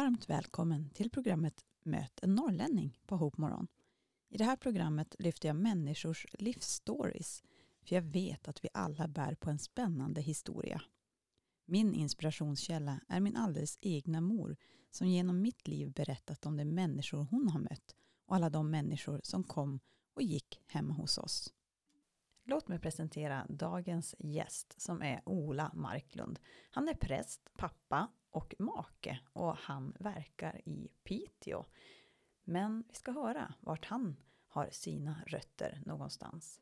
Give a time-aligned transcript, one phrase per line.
[0.00, 3.68] Varmt välkommen till programmet Möt en norrlänning på Hope Morgon.
[4.28, 7.42] I det här programmet lyfter jag människors livsstories
[7.82, 10.82] för jag vet att vi alla bär på en spännande historia.
[11.64, 14.56] Min inspirationskälla är min alldeles egna mor
[14.90, 17.96] som genom mitt liv berättat om de människor hon har mött
[18.26, 19.80] och alla de människor som kom
[20.14, 21.52] och gick hemma hos oss.
[22.44, 26.38] Låt mig presentera dagens gäst som är Ola Marklund.
[26.70, 31.64] Han är präst, pappa och make och han verkar i Piteå.
[32.44, 34.16] Men vi ska höra vart han
[34.48, 36.60] har sina rötter någonstans.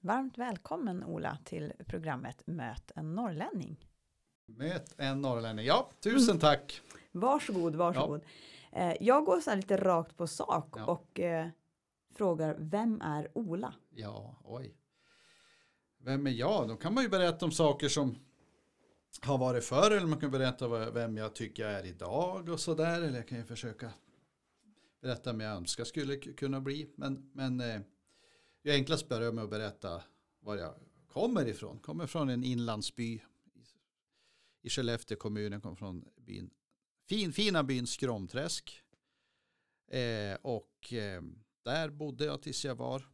[0.00, 3.88] Varmt välkommen Ola till programmet Möt en norrlänning.
[4.46, 6.40] Möt en norrlänning, ja tusen mm.
[6.40, 6.80] tack.
[7.12, 8.20] Varsågod, varsågod.
[8.70, 8.78] Ja.
[8.78, 10.86] Eh, jag går så lite rakt på sak ja.
[10.86, 11.48] och eh,
[12.14, 13.74] frågar vem är Ola?
[13.90, 14.76] Ja, oj.
[15.98, 16.68] Vem är jag?
[16.68, 18.18] Då kan man ju berätta om saker som
[19.24, 23.02] har varit förr eller man kan berätta vem jag tycker jag är idag och sådär.
[23.02, 23.92] Eller jag kan ju försöka
[25.00, 26.90] berätta vem jag önskar skulle kunna bli.
[26.96, 27.80] Men, men eh,
[28.62, 30.02] det är enklast börja med att berätta
[30.40, 30.74] var jag
[31.08, 31.78] kommer ifrån.
[31.78, 33.22] Kommer från en inlandsby
[34.62, 35.52] i Skellefteå kommun.
[35.52, 36.50] Jag kommer från byn,
[37.08, 38.82] fin, fina byn Skromträsk.
[39.90, 41.22] Eh, och eh,
[41.62, 43.08] där bodde jag tills jag var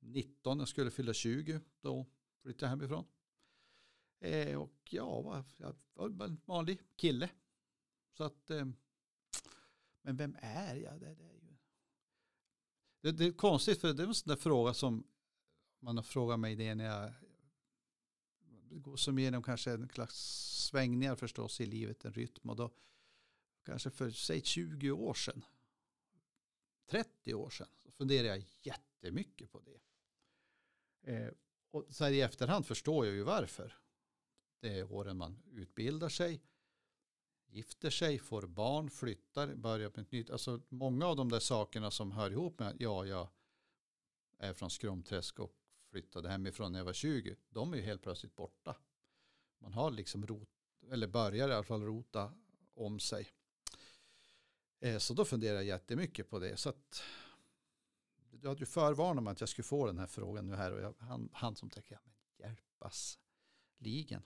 [0.00, 0.58] 19.
[0.58, 1.60] Jag skulle fylla 20.
[1.80, 2.06] Då
[2.42, 3.04] flyttade jag hemifrån.
[4.20, 7.30] Eh, och ja, jag var en vanlig kille.
[8.16, 8.66] Så att, eh,
[10.02, 11.00] men vem är jag?
[11.00, 11.56] Det, det, är ju...
[13.00, 15.06] det, det är konstigt för det är en sån där fråga som
[15.78, 17.12] man har frågat mig det när jag
[18.70, 20.16] går som igenom kanske en slags
[20.66, 22.70] svängningar förstås i livet, en rytm och då
[23.64, 25.44] kanske för säg 20 år sedan
[26.86, 29.80] 30 år sedan så funderar jag jättemycket på det.
[31.12, 31.32] Eh,
[31.70, 33.79] och så här i efterhand förstår jag ju varför.
[34.60, 36.42] Det är åren man utbildar sig,
[37.46, 40.30] gifter sig, får barn, flyttar, börjar med ett nytt.
[40.30, 43.28] Alltså många av de där sakerna som hör ihop med att ja, jag
[44.38, 45.52] är från Skromträsk och
[45.90, 47.36] flyttade hemifrån när jag var 20.
[47.48, 48.76] De är ju helt plötsligt borta.
[49.58, 50.48] Man har liksom rot,
[50.90, 52.32] eller börjar i alla fall rota
[52.74, 53.28] om sig.
[54.80, 56.56] Eh, så då funderar jag jättemycket på det.
[56.56, 57.02] Så att
[58.30, 60.80] du hade ju förvarnat mig att jag skulle få den här frågan nu här och
[60.80, 63.18] jag, han, han som tänker, ja men hjälpas
[63.78, 64.22] ligen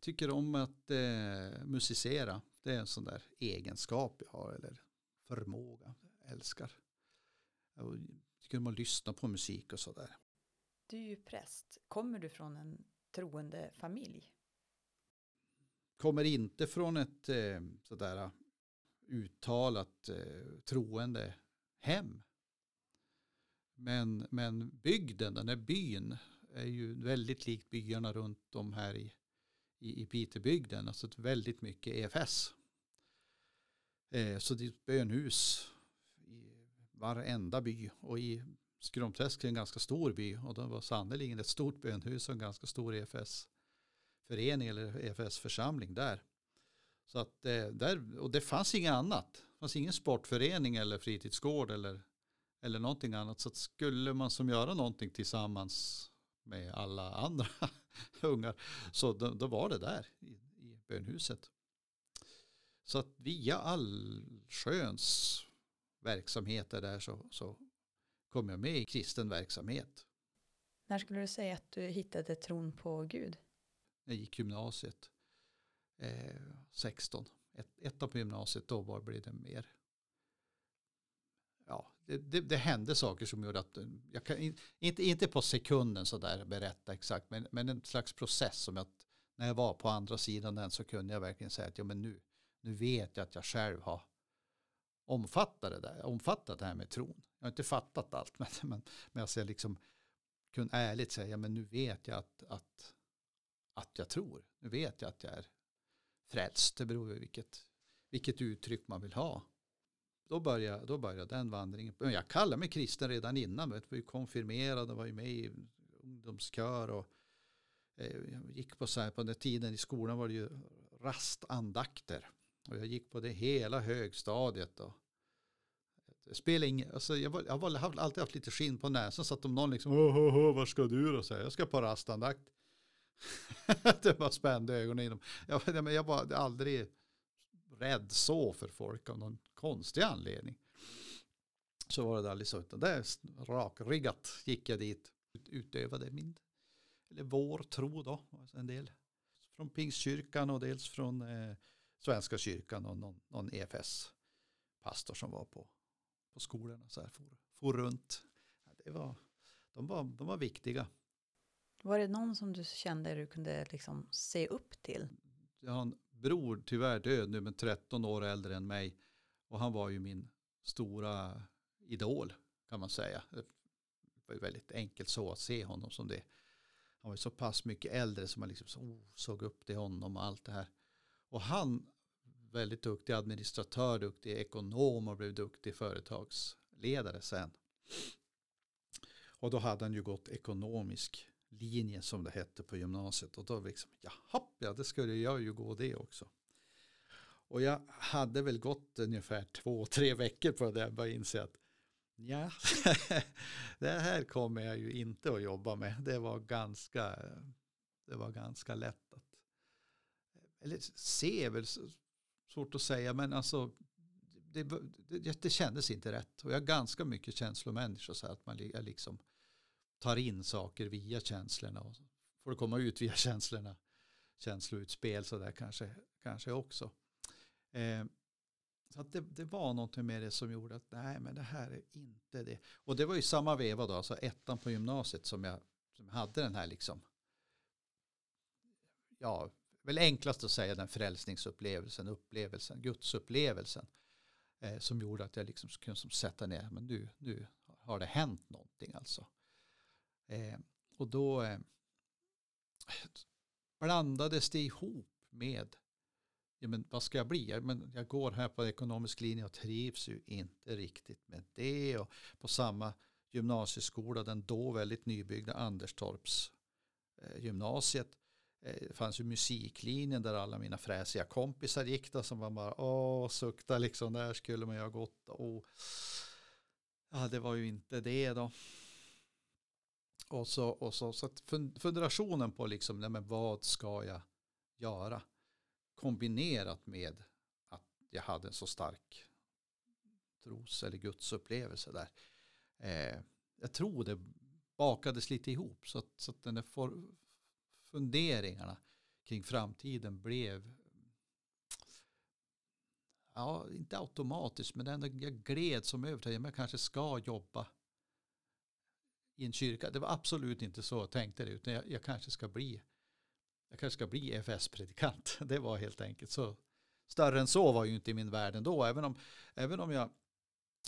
[0.00, 2.42] tycker om att eh, musicera.
[2.62, 4.80] Det är en sån där egenskap jag har eller
[5.28, 5.94] förmåga.
[6.22, 6.72] Jag älskar.
[7.74, 8.06] Jag
[8.40, 10.16] tycker om att lyssna på musik och sådär.
[10.86, 11.78] Du är ju präst.
[11.88, 14.32] Kommer du från en troende familj?
[15.96, 18.30] Kommer inte från ett eh, sådär
[19.08, 21.34] uttalat eh, troende
[21.80, 22.22] hem.
[23.74, 26.16] Men, men bygden, den här byn,
[26.54, 29.14] är ju väldigt likt byarna runt om här i
[29.78, 32.54] i, i Pitebygden, alltså väldigt mycket EFS.
[34.10, 35.68] Eh, så det är ett bönhus
[36.26, 36.52] i
[36.92, 38.42] varenda by och i
[38.80, 42.38] Skromträsk är en ganska stor by och det var sannerligen ett stort bönhus och en
[42.38, 46.22] ganska stor EFS-förening eller EFS-församling där.
[47.06, 49.32] Så att eh, där, och det fanns inget annat.
[49.34, 52.02] Det fanns ingen sportförening eller fritidsgård eller,
[52.62, 53.40] eller någonting annat.
[53.40, 56.06] Så att skulle man som göra någonting tillsammans
[56.44, 57.48] med alla andra
[58.22, 58.54] ungar.
[58.92, 61.50] Så då, då, var det där i, i bönhuset.
[62.84, 65.40] Så att via allsköns
[66.00, 67.58] verksamheter där så, så
[68.28, 70.06] kom jag med i kristen verksamhet.
[70.86, 73.36] När skulle du säga att du hittade tron på Gud?
[74.04, 75.10] Jag gick gymnasiet.
[75.98, 77.24] Eh, 16.
[77.52, 79.66] Ett, ettan på gymnasiet, då var, blev det mer
[81.66, 85.42] ja, det, det, det, hände saker som gjorde att, eh, jag kan inte, inte på
[85.42, 89.06] sekunden sådär berätta exakt, men, men en slags process som att
[89.36, 92.02] när jag var på andra sidan den så kunde jag verkligen säga att ja, men
[92.02, 92.20] nu,
[92.60, 94.02] nu vet jag att jag själv har
[95.04, 97.22] omfattat det, där, omfattat det här med tron.
[97.38, 99.78] Jag har inte fattat allt, men, men, men alltså jag liksom
[100.50, 102.94] kunde ärligt säga, men nu vet jag att, att,
[103.74, 104.44] att jag tror.
[104.58, 105.46] Nu vet jag att jag är
[106.30, 106.76] frälst.
[106.76, 107.66] Det beror på vilket,
[108.10, 109.42] vilket uttryck man vill ha
[110.28, 111.94] då började, då började den vandringen.
[111.98, 113.70] Jag kallade mig kristen redan innan.
[113.70, 115.50] Jag var ju konfirmerad och var ju med i
[116.02, 116.90] ungdomskör.
[116.90, 117.10] Och,
[117.96, 120.48] jag gick på så här, på den tiden i skolan var det ju
[121.00, 122.30] rastandakter.
[122.68, 124.80] Och jag gick på det hela högstadiet.
[124.80, 124.92] Och,
[126.44, 129.44] det ingen, alltså jag, var, jag har alltid haft lite skinn på näsan så att
[129.44, 131.22] om någon liksom, oh, oh, oh, var ska du då?
[131.22, 132.40] Så jag ska på rastandakt.
[134.02, 135.20] det var spände ögonen inom.
[135.46, 136.86] Jag, jag var aldrig
[137.78, 140.58] rädd så för folk av någon konstig anledning.
[141.88, 143.04] Så var det aldrig så, utan det
[143.38, 146.38] rakryggat gick jag dit, utövade min,
[147.10, 148.90] eller vår tro då, en del
[149.56, 151.56] från Pingstkyrkan och dels från eh,
[151.98, 155.68] Svenska kyrkan och någon, någon EFS-pastor som var på,
[156.32, 156.88] på skolorna.
[156.88, 157.24] Så här, for,
[157.60, 158.22] for runt.
[158.84, 159.14] Det var,
[159.72, 160.86] de, var, de var viktiga.
[161.82, 165.08] Var det någon som du kände du kunde liksom se upp till?
[165.60, 168.96] Jag har en bror, tyvärr död nu, men 13 år äldre än mig.
[169.48, 170.28] Och han var ju min
[170.62, 171.42] stora
[171.86, 172.32] idol
[172.68, 173.22] kan man säga.
[173.30, 173.44] Det
[174.26, 176.22] var ju väldigt enkelt så att se honom som det.
[177.02, 179.76] Han var ju så pass mycket äldre som man liksom så, oh, såg upp till
[179.76, 180.70] honom och allt det här.
[181.28, 181.86] Och han,
[182.52, 187.50] väldigt duktig administratör, duktig ekonom och blev duktig företagsledare sen.
[189.40, 191.28] Och då hade han ju gått ekonomisk
[191.60, 193.38] linje som det hette på gymnasiet.
[193.38, 196.28] Och då liksom, jaha, ja det skulle jag ju gå det också.
[197.48, 200.80] Och jag hade väl gått ungefär två, tre veckor på det.
[200.80, 201.56] Jag Började inse att
[202.16, 202.50] ja,
[203.78, 205.94] det här kommer jag ju inte att jobba med.
[206.00, 207.18] Det var ganska,
[208.06, 209.36] det var ganska lätt att,
[210.60, 211.66] eller se är väl
[212.52, 213.70] svårt att säga, men alltså
[214.52, 214.62] det,
[215.08, 216.42] det, det kändes inte rätt.
[216.44, 219.18] Och jag är ganska mycket känslomänniska så att man liksom
[219.98, 221.94] tar in saker via känslorna och
[222.44, 223.76] får det komma ut via känslorna.
[224.38, 226.90] Känsloutspel sådär kanske, kanske också.
[227.72, 228.04] Eh,
[228.88, 231.70] så att det, det, var någonting med det som gjorde att nej men det här
[231.70, 232.58] är inte det.
[232.84, 235.60] Och det var ju samma veva då, alltså ettan på gymnasiet som jag,
[235.92, 237.00] som hade den här liksom,
[239.18, 239.50] ja,
[239.82, 243.86] väl enklast att säga den frälsningsupplevelsen, upplevelsen, gudsupplevelsen.
[244.60, 247.46] Eh, som gjorde att jag liksom kunde som sätta ner, men nu, nu
[247.80, 249.26] har det hänt någonting alltså.
[250.26, 250.58] Eh,
[250.96, 251.58] och då eh,
[253.80, 255.76] blandades det ihop med
[256.58, 257.50] ja, men vad ska jag bli?
[257.50, 261.98] Jag, men jag går här på ekonomisk linje och trivs ju inte riktigt med det.
[261.98, 262.94] Och på samma
[263.32, 266.52] gymnasieskola, den då väldigt nybyggda Anderstorps
[267.22, 268.18] eh, gymnasiet,
[268.62, 272.80] eh, det fanns ju musiklinjen där alla mina fräsiga kompisar gick då som var bara
[272.80, 275.64] åh sukta liksom där skulle man ju ha gått och
[277.10, 278.50] ja det var ju inte det då
[280.28, 281.40] och så, och så, så att
[281.78, 284.20] fundationen på liksom, nej men vad ska jag
[284.76, 285.22] göra?
[285.94, 287.24] Kombinerat med
[287.68, 289.26] att jag hade en så stark
[290.42, 292.08] tros eller gudsupplevelse där.
[292.78, 293.20] Eh,
[293.56, 294.18] jag tror det
[294.76, 297.02] bakades lite ihop så att, så att den där for,
[297.90, 298.76] funderingarna
[299.22, 300.74] kring framtiden blev
[303.34, 307.66] ja, inte automatiskt men ändå jag gled som över till att jag kanske ska jobba
[309.36, 309.90] i en kyrka.
[309.90, 312.80] Det var absolut inte så jag tänkte det, utan jag, jag kanske ska bli
[313.68, 315.38] jag kanske ska bli EFS-predikant.
[315.46, 316.56] Det var helt enkelt så.
[317.08, 319.18] Större än så var ju inte i min värld ändå, även om,
[319.54, 320.10] även om jag,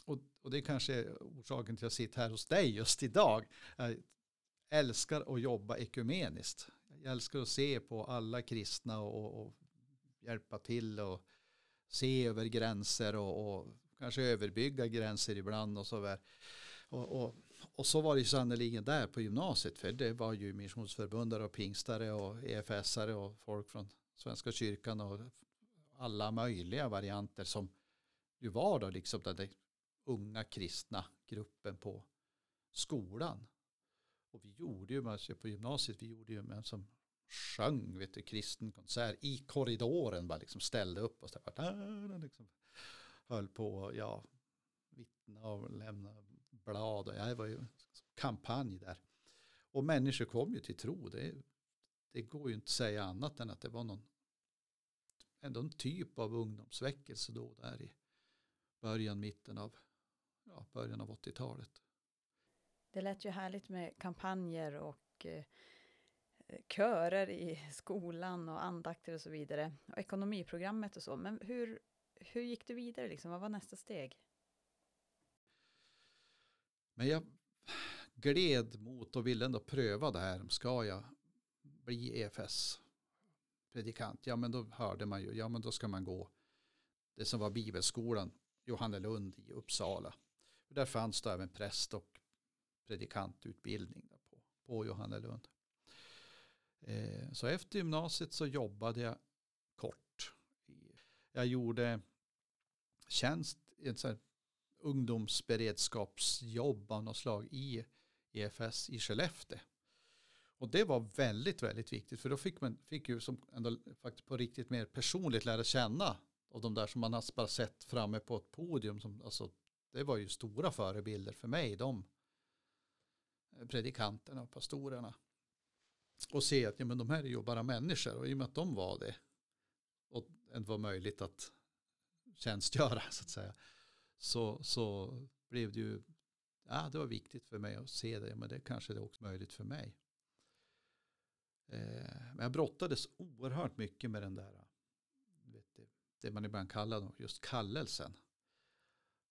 [0.05, 3.45] och, och det är kanske orsaken till att jag sitter här hos dig just idag.
[3.77, 3.97] Jag
[4.71, 6.69] älskar att jobba ekumeniskt.
[7.03, 9.55] Jag älskar att se på alla kristna och, och
[10.21, 11.25] hjälpa till och
[11.89, 13.67] se över gränser och, och
[13.99, 16.19] kanske överbygga gränser ibland och så där.
[16.89, 17.35] Och, och,
[17.75, 21.53] och så var det ju sannerligen där på gymnasiet för det var ju missionsförbundare och
[21.53, 25.21] pingstare och EFSare och folk från Svenska kyrkan och
[25.97, 27.69] alla möjliga varianter som
[28.39, 29.49] ju var då liksom den där
[30.05, 32.05] unga kristna gruppen på
[32.71, 33.47] skolan.
[34.31, 36.87] Och vi gjorde ju, alltså på gymnasiet, vi gjorde ju en som
[37.29, 42.49] sjöng, vet du, kristen konsert i korridoren, bara liksom ställde upp och så där, liksom
[43.27, 44.25] höll på, ja,
[44.91, 46.15] vittna och lämna
[46.69, 47.59] blad och jag var ju
[48.15, 48.99] kampanj där.
[49.71, 51.09] Och människor kom ju till tro.
[51.09, 51.35] Det,
[52.13, 54.03] det går ju inte att säga annat än att det var någon
[55.41, 57.93] ändå en typ av ungdomsväckelse då där i
[58.81, 59.75] början, mitten av,
[60.45, 61.83] ja, början av 80-talet.
[62.91, 65.45] Det lät ju härligt med kampanjer och eh,
[66.69, 69.77] körer i skolan och andakter och så vidare.
[69.87, 71.17] Och ekonomiprogrammet och så.
[71.17, 71.79] Men hur,
[72.15, 73.09] hur gick du vidare?
[73.09, 73.31] Liksom?
[73.31, 74.19] Vad var nästa steg?
[76.99, 77.27] Men jag
[78.15, 80.49] gled mot och ville ändå pröva det här.
[80.49, 81.05] Ska jag
[81.63, 82.81] bli EFS
[83.73, 84.27] predikant?
[84.27, 86.31] Ja men då hörde man ju, ja men då ska man gå
[87.15, 88.33] det som var bibelskolan
[88.65, 90.15] Johannelund i Uppsala.
[90.69, 92.21] Där fanns det även präst och
[92.87, 95.49] predikantutbildning på, på Johannelund.
[96.81, 99.19] Eh, så efter gymnasiet så jobbade jag
[99.75, 100.35] kort.
[101.33, 102.01] Jag gjorde
[103.09, 103.99] tjänst i ett
[104.81, 107.85] ungdomsberedskapsjobb av något slag i
[108.33, 109.59] EFS i Skellefteå.
[110.59, 114.27] Och det var väldigt, väldigt viktigt för då fick man fick ju som ändå faktiskt
[114.27, 116.17] på riktigt mer personligt lära känna
[116.51, 119.51] av de där som man har bara sett framme på ett podium som alltså
[119.93, 122.05] det var ju stora förebilder för mig de
[123.57, 125.15] eh, predikanterna och pastorerna
[126.33, 128.45] och se att ja, men de här är ju bara människor och i och med
[128.45, 129.17] att de var det
[130.09, 131.53] och det var möjligt att
[132.35, 133.55] tjänstgöra så att säga.
[134.19, 136.03] Så, så blev det ju,
[136.69, 139.53] ja det var viktigt för mig att se det, men det kanske är också möjligt
[139.53, 139.97] för mig.
[141.67, 144.65] Eh, men jag brottades oerhört mycket med den där,
[145.43, 145.89] vet du,
[146.21, 148.13] det man ibland kallar just kallelsen.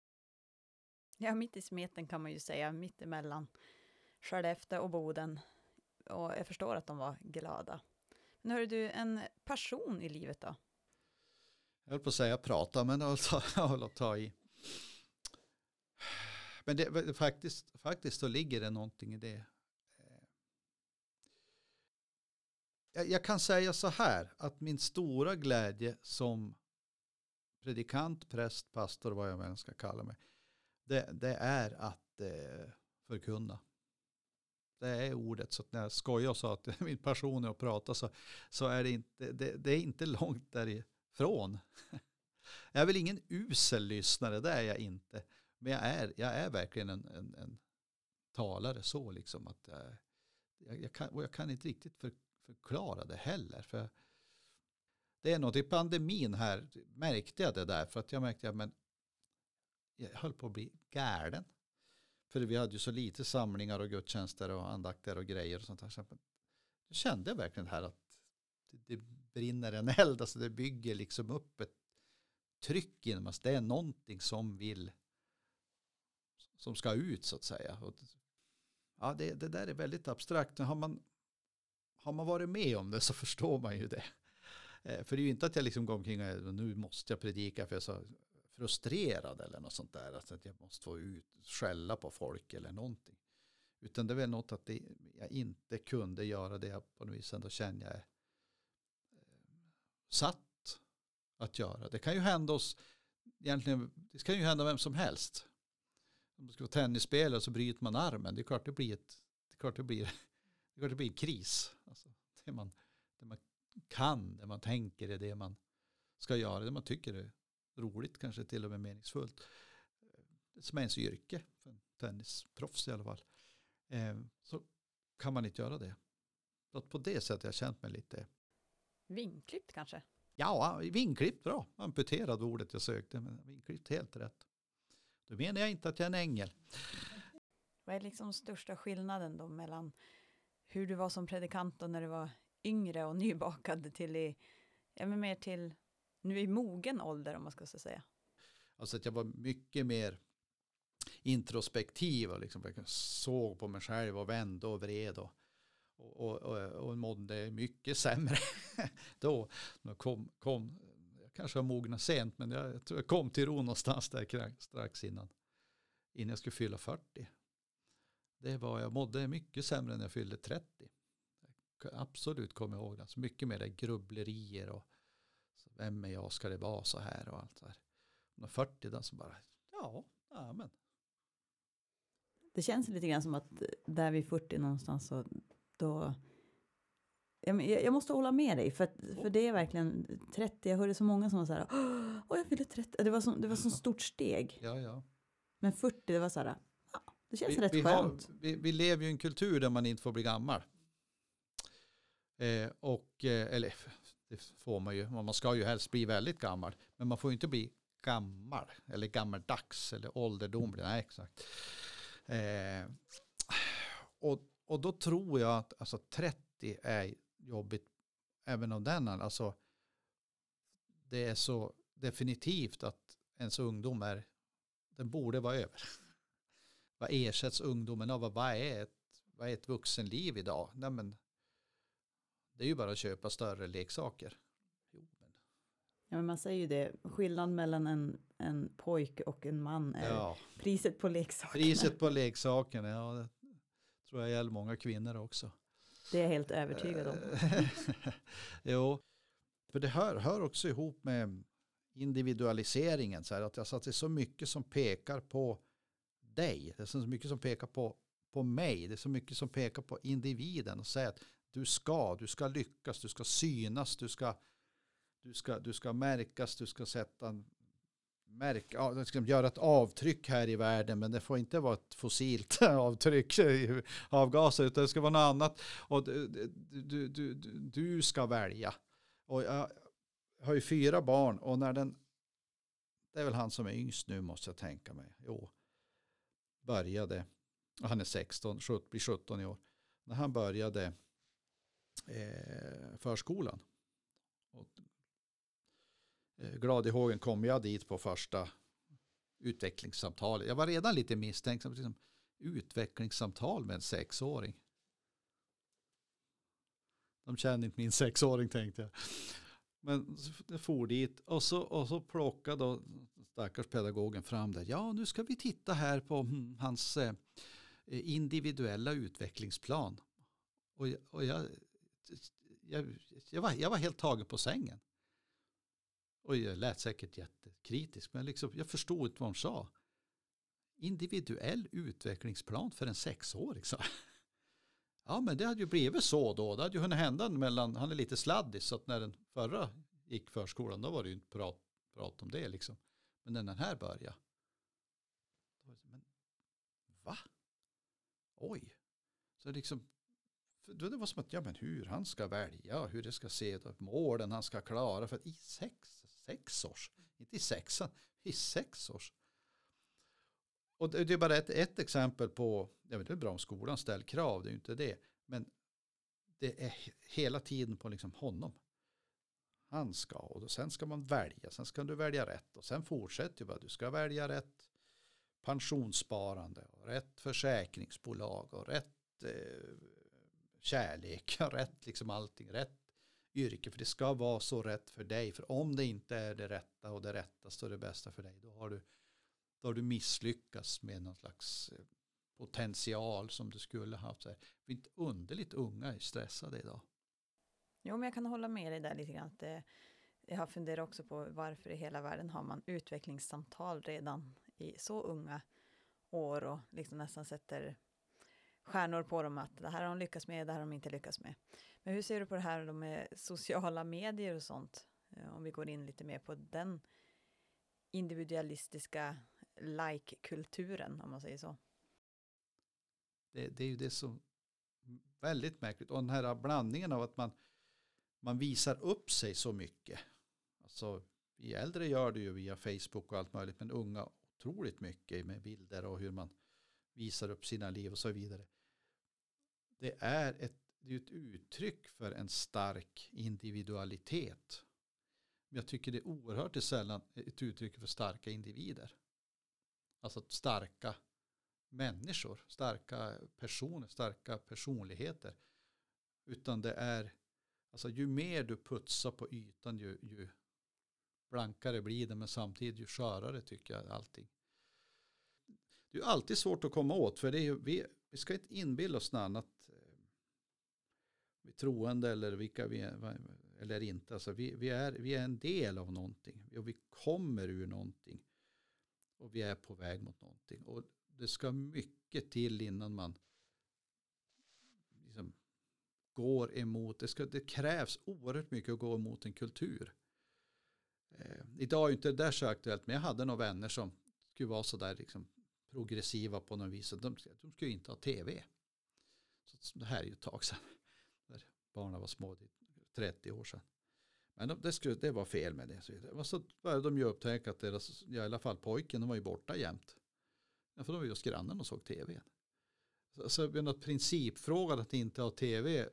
[1.18, 3.48] Ja, mitt i smeten kan man ju säga, mitt emellan
[4.22, 5.40] Skellefteå och Boden.
[6.06, 7.82] Och jag förstår att de var glada.
[8.42, 10.56] Men hör du, en passion i livet då?
[11.84, 13.18] Jag höll på att säga prata, men jag
[13.56, 14.34] håller att ta i.
[16.66, 19.44] Men det, faktiskt, faktiskt så ligger det någonting i det.
[19.98, 20.24] Eh,
[22.92, 26.56] jag, jag kan säga så här, att min stora glädje som
[27.64, 30.16] predikant, präst, pastor, vad jag än ska kalla mig,
[30.84, 32.72] det, det är att eh,
[33.08, 33.60] förkunna.
[34.80, 35.54] Det är ordet.
[35.54, 38.10] Så när jag skojar och sa att min passion är att prata så,
[38.50, 41.60] så är det inte, det, det är inte långt därifrån.
[42.72, 45.24] Jag är väl ingen usel lyssnare, det är jag inte.
[45.58, 47.58] Men jag är, jag är verkligen en, en, en
[48.32, 49.94] talare så liksom att eh,
[50.58, 52.12] jag, jag, kan, och jag kan inte riktigt för,
[52.46, 53.62] förklara det heller.
[53.62, 53.90] För
[55.22, 58.72] det är något i pandemin här märkte jag det där för att jag märkte att
[59.96, 61.44] jag höll på att bli galen.
[62.30, 65.80] För vi hade ju så lite samlingar och gudstjänster och andakter och grejer och sånt
[65.80, 65.90] där.
[65.90, 66.06] Så
[66.88, 68.18] då kände jag verkligen här att
[68.70, 68.98] det,
[69.34, 71.76] brinner en eld, alltså det bygger liksom upp ett
[72.60, 73.40] tryck inom oss.
[73.40, 74.92] Det är någonting som vill,
[76.58, 77.78] som ska ut så att säga.
[77.82, 77.96] Och,
[79.00, 80.60] ja, det, det där är väldigt abstrakt.
[80.60, 81.04] Har man,
[81.98, 84.04] har man varit med om det så förstår man ju det.
[84.84, 87.20] Eh, för det är ju inte att jag liksom går omkring och nu måste jag
[87.20, 88.02] predika för jag sa
[88.60, 90.14] frustrerad eller något sånt där.
[90.14, 93.16] Alltså att jag måste få ut, skälla på folk eller någonting.
[93.80, 94.82] Utan det är väl något att det,
[95.18, 98.06] jag inte kunde göra det jag på något vis ändå känner jag är
[99.12, 99.18] eh,
[100.10, 100.80] satt
[101.38, 101.90] att göra.
[101.90, 102.78] Det kan ju hända oss,
[103.40, 105.48] egentligen, det kan ju hända vem som helst.
[106.38, 108.36] om man ska vara tennisspelare så bryter man armen.
[108.36, 110.96] Det är klart det blir, ett, det är klart det blir, det är klart det
[110.96, 111.76] blir en kris.
[111.88, 112.10] Alltså,
[112.44, 112.72] det, man,
[113.20, 113.38] det man
[113.88, 115.56] kan, det man tänker är det man
[116.18, 117.32] ska göra, det man tycker är
[117.80, 119.42] roligt, kanske till och med meningsfullt.
[120.54, 123.22] Det som är ens yrke, för en tennisproffs i alla fall.
[123.88, 124.64] Eh, så
[125.18, 125.96] kan man inte göra det.
[126.72, 128.28] Så att på det sättet har jag känt mig lite
[129.08, 130.02] Vinklippt kanske?
[130.36, 131.66] Ja, vinklippt bra.
[131.76, 134.48] Amputerad ordet jag sökte, men vinklippt helt rätt.
[135.28, 136.52] Då menar jag inte att jag är en ängel.
[137.86, 139.92] Vad är liksom största skillnaden då mellan
[140.68, 142.30] hur du var som predikant och när du var
[142.64, 144.36] yngre och nybakad till i,
[144.94, 145.76] ja men mer till
[146.22, 148.04] nu i mogen ålder om man ska så säga?
[148.78, 150.18] Alltså att jag var mycket mer
[151.22, 155.34] introspektiv och liksom såg på mig själv och vände och vred och,
[155.98, 158.38] och, och, och mådde mycket sämre
[159.20, 159.50] då.
[159.98, 160.80] Kom, kom,
[161.22, 165.04] jag kanske har mognat sent men jag tror jag kom till ro någonstans där strax
[165.04, 165.28] innan,
[166.14, 167.28] innan jag skulle fylla 40.
[168.38, 170.90] Det var, jag mådde mycket sämre när jag fyllde 30.
[171.92, 173.02] Absolut kommer jag ihåg det.
[173.02, 174.88] Alltså mycket mer grubblerier och
[175.80, 177.76] vem är jag, ska det vara så här och allt så här.
[178.36, 179.36] När 40 då så bara,
[179.72, 180.70] ja, ja men.
[182.54, 185.26] Det känns lite grann som att där vid 40 någonstans så
[185.78, 186.14] då
[187.42, 188.90] jag, måste hålla med dig, för,
[189.22, 191.68] för det är verkligen 30, jag hörde så många som var så här,
[192.30, 194.60] åh jag fyller 30, det var så, det var så stort steg.
[194.62, 195.04] Ja, ja.
[195.60, 196.56] Men 40, det var så här,
[197.30, 198.28] det känns vi, rätt vi skönt.
[198.28, 200.64] Har, vi, vi, lever ju i en kultur där man inte får bli gammal.
[202.38, 203.74] Eh, och, eh, eller
[204.30, 207.34] det får man ju, man ska ju helst bli väldigt gammal, men man får ju
[207.34, 211.44] inte bli gammal, eller gammaldags, eller ålderdomlig, nej exakt.
[212.26, 212.92] Eh,
[214.20, 217.86] och, och då tror jag att alltså, 30 är jobbigt
[218.46, 219.56] även av den alltså
[221.10, 224.26] det är så definitivt att ens ungdom är,
[224.96, 225.82] den borde vara över.
[226.98, 228.34] vad ersätts ungdomen av?
[228.34, 230.70] Vad är ett, vad är ett vuxenliv idag?
[230.74, 231.18] Nej, men,
[232.60, 234.38] det är ju bara att köpa större leksaker.
[234.92, 235.28] Jo, men.
[236.10, 240.10] Ja, men man säger ju det, skillnad mellan en, en pojke och en man är
[240.10, 240.38] ja.
[240.56, 241.64] priset på leksakerna.
[241.64, 243.28] Priset på leksakerna, ja, det
[244.10, 245.52] tror jag gäller många kvinnor också.
[246.12, 247.18] Det är jag helt övertygad om.
[248.64, 249.00] jo,
[249.72, 251.44] för det hör, hör också ihop med
[251.94, 253.24] individualiseringen.
[253.24, 255.60] Så här, att, alltså, att det är så mycket som pekar på
[256.20, 256.74] dig.
[256.78, 257.96] Det är så mycket som pekar på,
[258.32, 258.88] på mig.
[258.88, 260.80] Det är så mycket som pekar på individen.
[260.80, 261.20] Och säger att
[261.52, 264.36] du ska, du ska lyckas, du ska synas, du ska,
[265.22, 267.44] du ska, du ska märkas, du ska sätta
[268.26, 271.94] märka, ja, ska göra ett avtryck här i världen men det får inte vara ett
[271.94, 273.40] fossilt avtryck
[274.10, 276.28] avgaser utan det ska vara något annat och du,
[276.84, 277.34] du, du,
[277.74, 278.74] du ska välja.
[279.26, 279.70] Och jag
[280.42, 281.96] har ju fyra barn och när den
[283.14, 285.16] det är väl han som är yngst nu måste jag tänka mig.
[285.18, 285.50] Jo,
[286.62, 287.26] började,
[287.82, 289.58] han är 16, 17, blir 17 i år.
[290.04, 290.94] När han började
[292.08, 293.60] eh, förskolan
[294.52, 294.82] och
[296.42, 298.50] Eh, glad i hågen kom jag dit på första
[299.40, 300.48] utvecklingssamtalet.
[300.48, 301.74] Jag var redan lite misstänksam.
[301.74, 301.94] Liksom,
[302.40, 304.54] utvecklingssamtal med en sexåring.
[307.26, 308.92] De känner inte min sexåring tänkte jag.
[309.82, 312.82] Men det for dit och så, och så plockade då
[313.32, 314.64] stackars pedagogen fram det.
[314.64, 317.14] Ja, nu ska vi titta här på hmm, hans eh,
[317.86, 320.00] individuella utvecklingsplan.
[320.76, 321.46] Och, och jag,
[322.62, 322.98] jag,
[323.30, 324.80] jag, var, jag var helt tagen på sängen.
[326.22, 329.68] Och jag lät säkert jättekritisk, men liksom, jag förstod inte vad hon sa.
[330.78, 333.84] Individuell utvecklingsplan för en sexåring, sa
[335.10, 336.56] Ja, men det hade ju blivit så då.
[336.56, 339.70] Det hade ju hunnit hända mellan, han är lite sladdig, så att när den förra
[340.06, 341.60] gick förskolan, då var det ju inte prat,
[341.94, 342.78] prat om det liksom.
[343.24, 344.16] Men när den här började,
[345.64, 346.02] då var det, men
[347.04, 347.18] va?
[348.36, 348.76] Oj.
[349.38, 349.88] Så liksom,
[350.74, 353.80] det var som att, ja men hur han ska välja, hur det ska se ut,
[353.80, 355.08] målen han ska klara.
[355.08, 355.88] För att i sex,
[356.26, 357.90] sex års, inte i sexan,
[358.24, 359.14] i sex års.
[360.78, 364.04] Och det är bara ett, ett exempel på, jag vet inte bra om skolan ställer
[364.04, 365.00] krav, det är ju inte det.
[365.26, 365.52] Men
[366.40, 368.54] det är hela tiden på liksom honom.
[369.68, 372.56] Han ska, och sen ska man välja, sen ska du välja rätt.
[372.56, 374.70] Och sen fortsätter ju bara, du ska välja rätt
[375.42, 379.99] pensionssparande, och rätt försäkringsbolag och rätt eh,
[380.60, 382.80] kärlek, rätt liksom allting, rätt
[383.34, 383.72] yrke.
[383.72, 385.32] För det ska vara så rätt för dig.
[385.32, 388.40] För om det inte är det rätta och det rättaste och det bästa för dig,
[388.42, 388.82] då har du,
[389.62, 391.86] då har du misslyckats med någon slags eh,
[392.38, 394.24] potential som du skulle haft.
[394.24, 394.38] Så här.
[394.66, 396.82] Det är inte underligt unga är stressade idag.
[397.84, 399.28] Jo, men jag kan hålla med dig där lite grann.
[399.28, 399.64] Att det,
[400.26, 405.02] jag har funderat också på varför i hela världen har man utvecklingssamtal redan i så
[405.02, 405.42] unga
[406.10, 407.76] år och liksom nästan sätter
[408.70, 410.90] stjärnor på dem att det här har de lyckats med, det här har de inte
[410.90, 411.36] lyckats med.
[411.84, 414.86] Men hur ser du på det här med sociala medier och sånt?
[415.16, 416.82] Eh, om vi går in lite mer på den
[417.92, 419.18] individualistiska
[419.62, 421.58] like-kulturen, om man säger så.
[423.32, 424.22] Det, det, är ju det som
[425.22, 425.92] väldigt märkligt.
[425.92, 427.32] Och den här blandningen av att man,
[428.20, 430.00] man visar upp sig så mycket.
[430.64, 431.04] Alltså,
[431.36, 435.42] vi äldre gör det ju via Facebook och allt möjligt, men unga otroligt mycket med
[435.42, 436.30] bilder och hur man
[436.94, 438.46] visar upp sina liv och så vidare.
[439.80, 444.66] Det är ett, det är ett uttryck för en stark individualitet.
[445.50, 448.96] Men jag tycker det är oerhört sällan ett uttryck för starka individer.
[450.00, 450.96] Alltså starka
[451.70, 455.36] människor, starka personer, starka personligheter.
[456.26, 457.14] Utan det är,
[457.72, 460.30] alltså ju mer du putsar på ytan ju, ju
[461.30, 464.28] blankare blir det men samtidigt ju skörare tycker jag allting.
[465.92, 468.56] Det är alltid svårt att komma åt för det är ju, vi, vi ska inte
[468.56, 469.59] inbilla oss något annat.
[471.50, 473.18] Vi troende eller vilka vi är,
[473.60, 474.14] eller inte.
[474.14, 478.22] Alltså vi, vi, är, vi är en del av någonting och vi kommer ur någonting.
[479.18, 480.64] Och vi är på väg mot någonting.
[480.66, 480.84] Och
[481.18, 483.14] det ska mycket till innan man
[485.06, 485.34] liksom
[486.14, 487.00] går emot.
[487.00, 489.96] Det, ska, det krävs oerhört mycket att gå emot en kultur.
[491.12, 493.92] Eh, idag är inte det där så aktuellt, men jag hade några vänner som
[494.34, 495.28] skulle vara sådär liksom
[495.70, 496.90] progressiva på något vis.
[496.90, 498.44] De, de skulle inte ha tv.
[499.46, 500.60] Så det här är ju ett tag sedan.
[501.74, 502.38] Barnen var små,
[502.96, 503.62] 30 år sedan.
[504.34, 505.82] Men det, skulle, det var fel med det.
[505.82, 509.08] Så, och så började de ju upptäcka att deras, ja, i alla fall pojken, de
[509.08, 509.98] var ju borta jämt.
[510.76, 512.22] Ja, för de var ju hos grannen och såg tv.
[513.16, 515.90] Så, så en principfråga att inte ha tv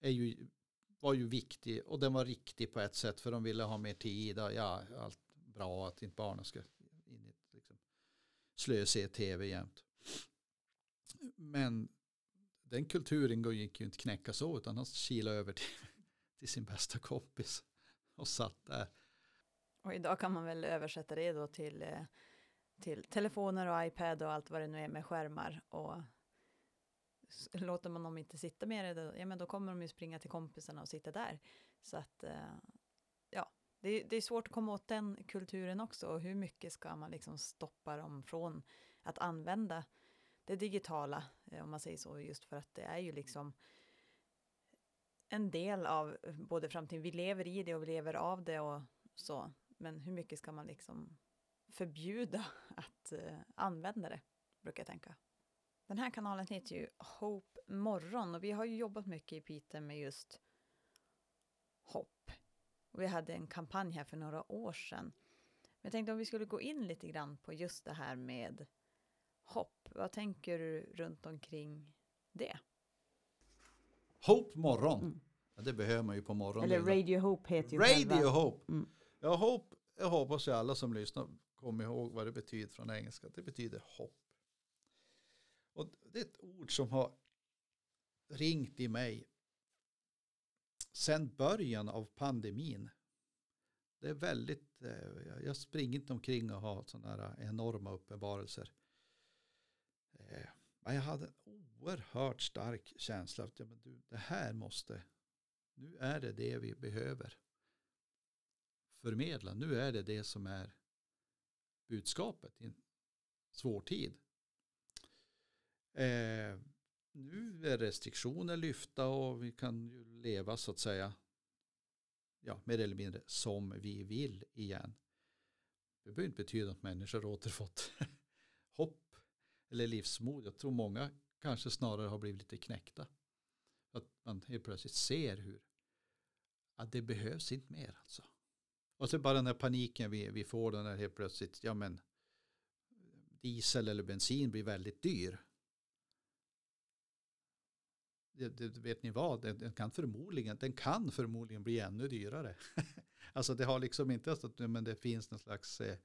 [0.00, 0.46] är ju,
[1.00, 3.94] var ju viktig och den var riktig på ett sätt för de ville ha mer
[3.94, 4.38] tid.
[4.38, 6.58] Ja, allt bra att inte barnen ska
[7.06, 7.76] in i liksom,
[8.54, 9.84] slöse tv jämt.
[11.36, 11.88] Men
[12.72, 15.64] den kulturen gick ju inte knäcka så utan han kilade över till,
[16.38, 17.64] till sin bästa kompis
[18.14, 18.86] och satt där.
[19.82, 22.04] Och idag kan man väl översätta det då till, eh,
[22.80, 26.02] till telefoner och iPad och allt vad det nu är med skärmar och
[27.52, 30.30] låter man dem inte sitta med det, ja men då kommer de ju springa till
[30.30, 31.40] kompisarna och sitta där.
[31.82, 32.54] Så att, eh,
[33.30, 36.96] ja, det, det är svårt att komma åt den kulturen också och hur mycket ska
[36.96, 38.62] man liksom stoppa dem från
[39.02, 39.84] att använda
[40.44, 43.52] det digitala, Eh, om man säger så, just för att det är ju liksom
[45.28, 48.60] en del av eh, både framtiden, vi lever i det och vi lever av det
[48.60, 48.82] och
[49.14, 51.18] så, men hur mycket ska man liksom
[51.68, 54.20] förbjuda att eh, använda det,
[54.60, 55.14] brukar jag tänka.
[55.86, 59.80] Den här kanalen heter ju Hope Morgon och vi har ju jobbat mycket i Peter
[59.80, 60.40] med just
[61.84, 62.30] hopp.
[62.90, 65.04] Och vi hade en kampanj här för några år sedan.
[65.62, 68.66] Men jag tänkte om vi skulle gå in lite grann på just det här med
[69.44, 69.88] hopp.
[69.94, 71.92] Vad tänker du runt omkring
[72.32, 72.58] det?
[74.26, 75.00] Hope morgon.
[75.00, 75.20] Mm.
[75.54, 76.70] Ja, det behöver man ju på morgonen.
[76.70, 78.28] Eller Radio Hope heter ju Radio själva.
[78.28, 78.72] Hope.
[78.72, 78.88] Mm.
[79.20, 83.28] Ja, Hope, jag hoppas ju alla som lyssnar kommer ihåg vad det betyder från engelska.
[83.28, 84.18] Det betyder hopp.
[85.72, 87.12] Och det är ett ord som har
[88.28, 89.28] ringt i mig
[90.92, 92.90] sen början av pandemin.
[93.98, 98.72] Det är väldigt, eh, jag springer inte omkring och har sådana här enorma uppenbarelser.
[100.32, 100.48] Eh,
[100.80, 105.02] men jag hade en oerhört stark känsla att ja, men du, det här måste,
[105.74, 107.38] nu är det det vi behöver
[109.00, 109.54] förmedla.
[109.54, 110.74] Nu är det det som är
[111.86, 112.74] budskapet i en
[113.50, 114.14] svår tid.
[115.92, 116.60] Eh,
[117.12, 121.14] nu är restriktioner lyfta och vi kan ju leva så att säga
[122.40, 124.94] ja, mer eller mindre som vi vill igen.
[126.02, 127.92] Det behöver inte betyda att människor återfått
[129.72, 130.46] eller livsmod.
[130.46, 133.06] Jag tror många kanske snarare har blivit lite knäckta.
[133.92, 135.62] Att man helt plötsligt ser hur
[136.76, 138.22] att det behövs inte mer alltså.
[138.96, 142.00] Och så bara den här paniken vi, vi får när helt plötsligt, ja men
[143.40, 145.38] diesel eller bensin blir väldigt dyr
[148.32, 152.56] det, det, vet ni vad, den kan, förmodligen, den kan förmodligen bli ännu dyrare.
[153.32, 155.98] alltså det har liksom inte men det finns någon slags eh,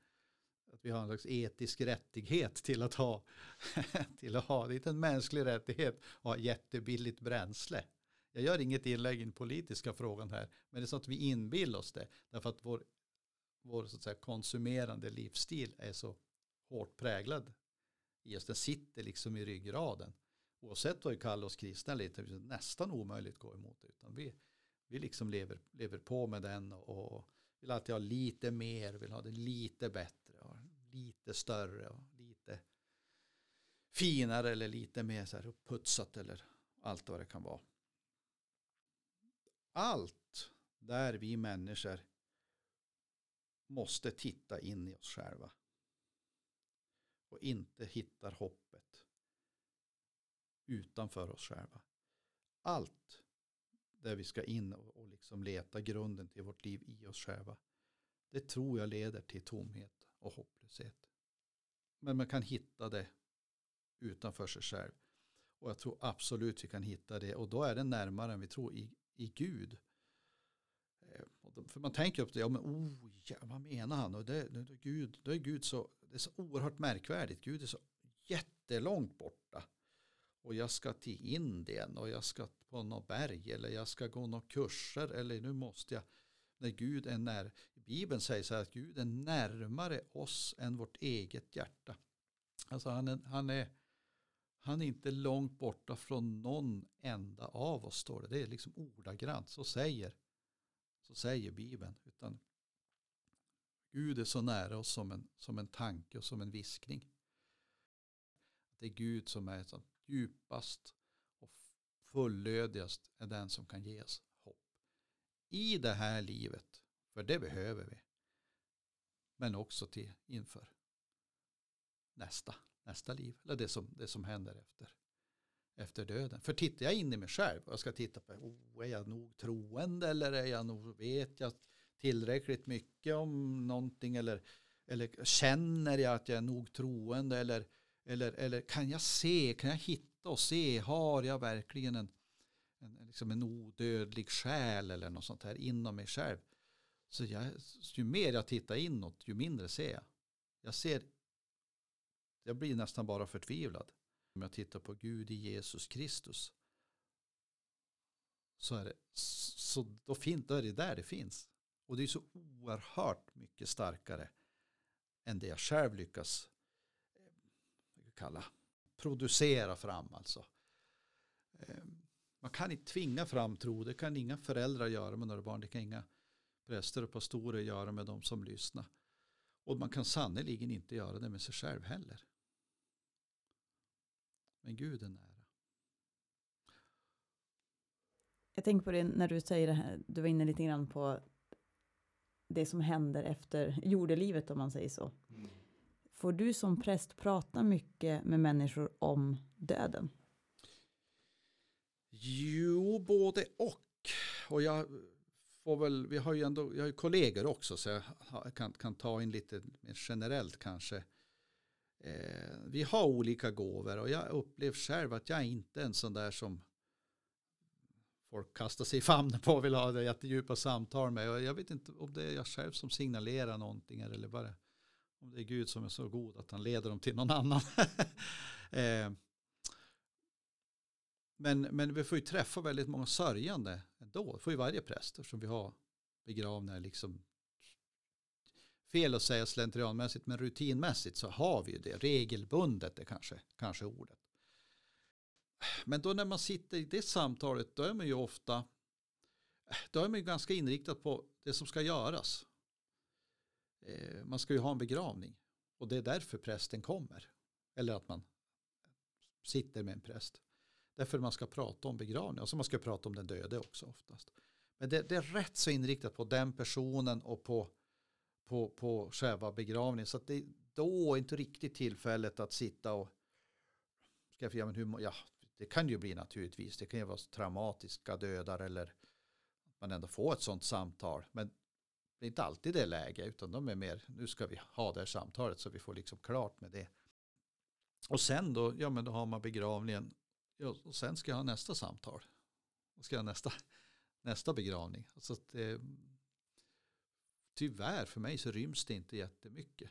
[0.78, 3.24] att vi har en slags etisk rättighet till att ha,
[4.20, 7.84] till att ha, det är inte en mänsklig rättighet att ha jättebilligt bränsle.
[8.32, 11.16] Jag gör inget inlägg i den politiska frågan här, men det är så att vi
[11.16, 12.84] inbillar oss det, därför att vår,
[13.62, 16.16] vår så att säga, konsumerande livsstil är så
[16.70, 17.54] hårt präglad
[18.24, 20.14] i oss, den sitter liksom i ryggraden
[20.60, 23.88] oavsett vad vi kallar oss kristna lite, det är nästan omöjligt att gå emot det.
[23.88, 24.34] Utan vi,
[24.88, 29.12] vi liksom lever, lever på med den och, och vill alltid ha lite mer, vill
[29.12, 30.27] ha det lite bättre
[30.98, 32.60] lite större och lite
[33.90, 36.44] finare eller lite mer så här uppputsat eller
[36.82, 37.62] allt vad det kan vara.
[39.72, 42.00] Allt där vi människor
[43.68, 45.52] måste titta in i oss själva.
[47.30, 49.06] Och inte hittar hoppet
[50.66, 51.82] utanför oss själva.
[52.62, 53.24] Allt
[53.98, 57.58] där vi ska in och, och liksom leta grunden till vårt liv i oss själva.
[58.30, 61.10] Det tror jag leder till tomhet och hopplöshet.
[62.00, 63.08] Men man kan hitta det
[64.00, 64.92] utanför sig själv.
[65.60, 67.36] Och jag tror absolut vi kan hitta det.
[67.36, 69.78] Och då är det närmare än vi tror i, i Gud.
[71.02, 71.22] Eh,
[71.68, 74.16] för man tänker upp det, ja men oh, ja, vad menar han?
[74.16, 77.42] Och det, det, det, Gud, då är Gud så, det är så oerhört märkvärdigt.
[77.42, 77.80] Gud är så
[78.26, 79.64] jättelångt borta.
[80.42, 84.28] Och jag ska till Indien och jag ska på något berg eller jag ska gå
[84.28, 86.04] några kurser eller nu måste jag.
[86.58, 90.98] När Gud är när, Bibeln säger så här att Gud är närmare oss än vårt
[91.02, 91.98] eget hjärta.
[92.68, 93.70] Alltså han är, han är,
[94.60, 98.28] han är inte långt borta från någon enda av oss står det.
[98.28, 100.14] Det är liksom ordagrant, så säger,
[101.02, 101.96] så säger Bibeln.
[102.06, 102.40] Utan
[103.92, 107.10] Gud är så nära oss som en, som en tanke och som en viskning.
[108.80, 110.96] Det är Gud som är så djupast
[111.40, 111.60] och
[112.12, 114.22] fullödigast är den som kan ge oss.
[115.50, 116.82] I det här livet,
[117.14, 117.98] för det behöver vi.
[119.38, 120.68] Men också till inför
[122.14, 123.36] nästa, nästa liv.
[123.44, 124.90] Eller det som, det som händer efter,
[125.76, 126.42] efter döden.
[126.42, 129.08] För tittar jag in i mig själv och jag ska titta på, oh, är jag
[129.08, 131.54] nog troende eller är jag nog, vet jag
[132.00, 134.42] tillräckligt mycket om någonting eller,
[134.88, 137.68] eller känner jag att jag är nog troende eller,
[138.06, 142.12] eller, eller kan jag se, kan jag hitta och se, har jag verkligen en,
[142.80, 146.38] en, liksom en odödlig själ eller något sånt här inom mig själv.
[147.10, 147.54] Så jag,
[147.96, 150.04] ju mer jag tittar inåt, ju mindre ser jag.
[150.62, 151.02] Jag ser
[152.48, 153.92] jag blir nästan bara förtvivlad.
[154.34, 156.54] Om jag tittar på Gud i Jesus Kristus.
[158.58, 161.50] Så är det, så då, fin, då är det där det finns.
[161.86, 164.30] Och det är så oerhört mycket starkare
[165.24, 166.50] än det jag själv lyckas
[167.14, 168.44] eh, kalla
[168.98, 170.46] producera fram alltså.
[171.60, 172.07] Ehm,
[172.48, 175.68] man kan inte tvinga fram tro, det kan inga föräldrar göra med några barn, det
[175.68, 176.04] kan inga
[176.66, 178.86] präster och pastorer göra med de som lyssnar.
[179.64, 182.26] Och man kan sannoliken inte göra det med sig själv heller.
[184.62, 185.44] Men Gud är nära.
[188.56, 191.20] Jag tänker på det när du säger det här, du var inne lite grann på
[192.48, 195.12] det som händer efter jordelivet om man säger så.
[195.30, 195.50] Mm.
[196.14, 200.10] Får du som präst prata mycket med människor om döden?
[202.20, 203.84] Jo, både och.
[204.50, 204.88] Och jag
[205.64, 208.96] får väl, vi har ju ändå, jag har ju kollegor också så jag kan, kan
[208.96, 211.04] ta in lite mer generellt kanske.
[212.00, 216.14] Eh, vi har olika gåvor och jag upplever själv att jag inte är en sån
[216.14, 216.62] där som
[218.30, 221.30] folk kastar sig i famnen på och vill ha det jättedjupa samtal med.
[221.30, 224.54] Och jag vet inte om det är jag själv som signalerar någonting eller bara
[225.22, 227.62] om det är Gud som är så god att han leder dem till någon annan.
[228.72, 229.12] eh,
[231.38, 234.34] men, men vi får ju träffa väldigt många sörjande ändå.
[234.34, 235.74] Det får ju varje präst eftersom vi har
[236.26, 237.24] begravningar liksom
[238.92, 241.98] fel att säga slentrianmässigt, men rutinmässigt så har vi ju det.
[241.98, 244.20] Regelbundet är kanske, kanske ordet.
[245.86, 248.64] Men då när man sitter i det samtalet, då är man ju ofta,
[249.92, 252.46] då är man ju ganska inriktad på det som ska göras.
[253.82, 255.38] Eh, man ska ju ha en begravning
[255.78, 257.30] och det är därför prästen kommer.
[257.76, 258.24] Eller att man
[259.44, 260.42] sitter med en präst.
[260.98, 262.48] Därför man ska prata om begravning.
[262.48, 264.32] så man ska prata om den döde också oftast.
[264.78, 267.70] Men det, det, är rätt så inriktat på den personen och på
[268.48, 270.06] på, på själva begravningen.
[270.06, 273.08] Så att det då är inte riktigt tillfället att sitta och
[274.36, 275.14] ska jag, ja, men hur, ja,
[275.58, 276.78] det kan ju bli naturligtvis.
[276.78, 278.84] Det kan ju vara traumatiska dödar eller
[279.66, 281.26] att man ändå får ett sånt samtal.
[281.32, 281.52] Men
[282.20, 285.00] det är inte alltid det läge utan de är mer nu ska vi ha det
[285.00, 286.88] här samtalet så vi får liksom klart med det.
[288.10, 290.14] Och sen då, ja men då har man begravningen
[290.60, 292.22] och sen ska jag ha nästa samtal.
[292.96, 293.54] Och ska jag ha nästa,
[294.22, 295.08] nästa begravning.
[295.16, 295.82] Alltså att det,
[297.54, 299.90] tyvärr för mig så ryms det inte jättemycket.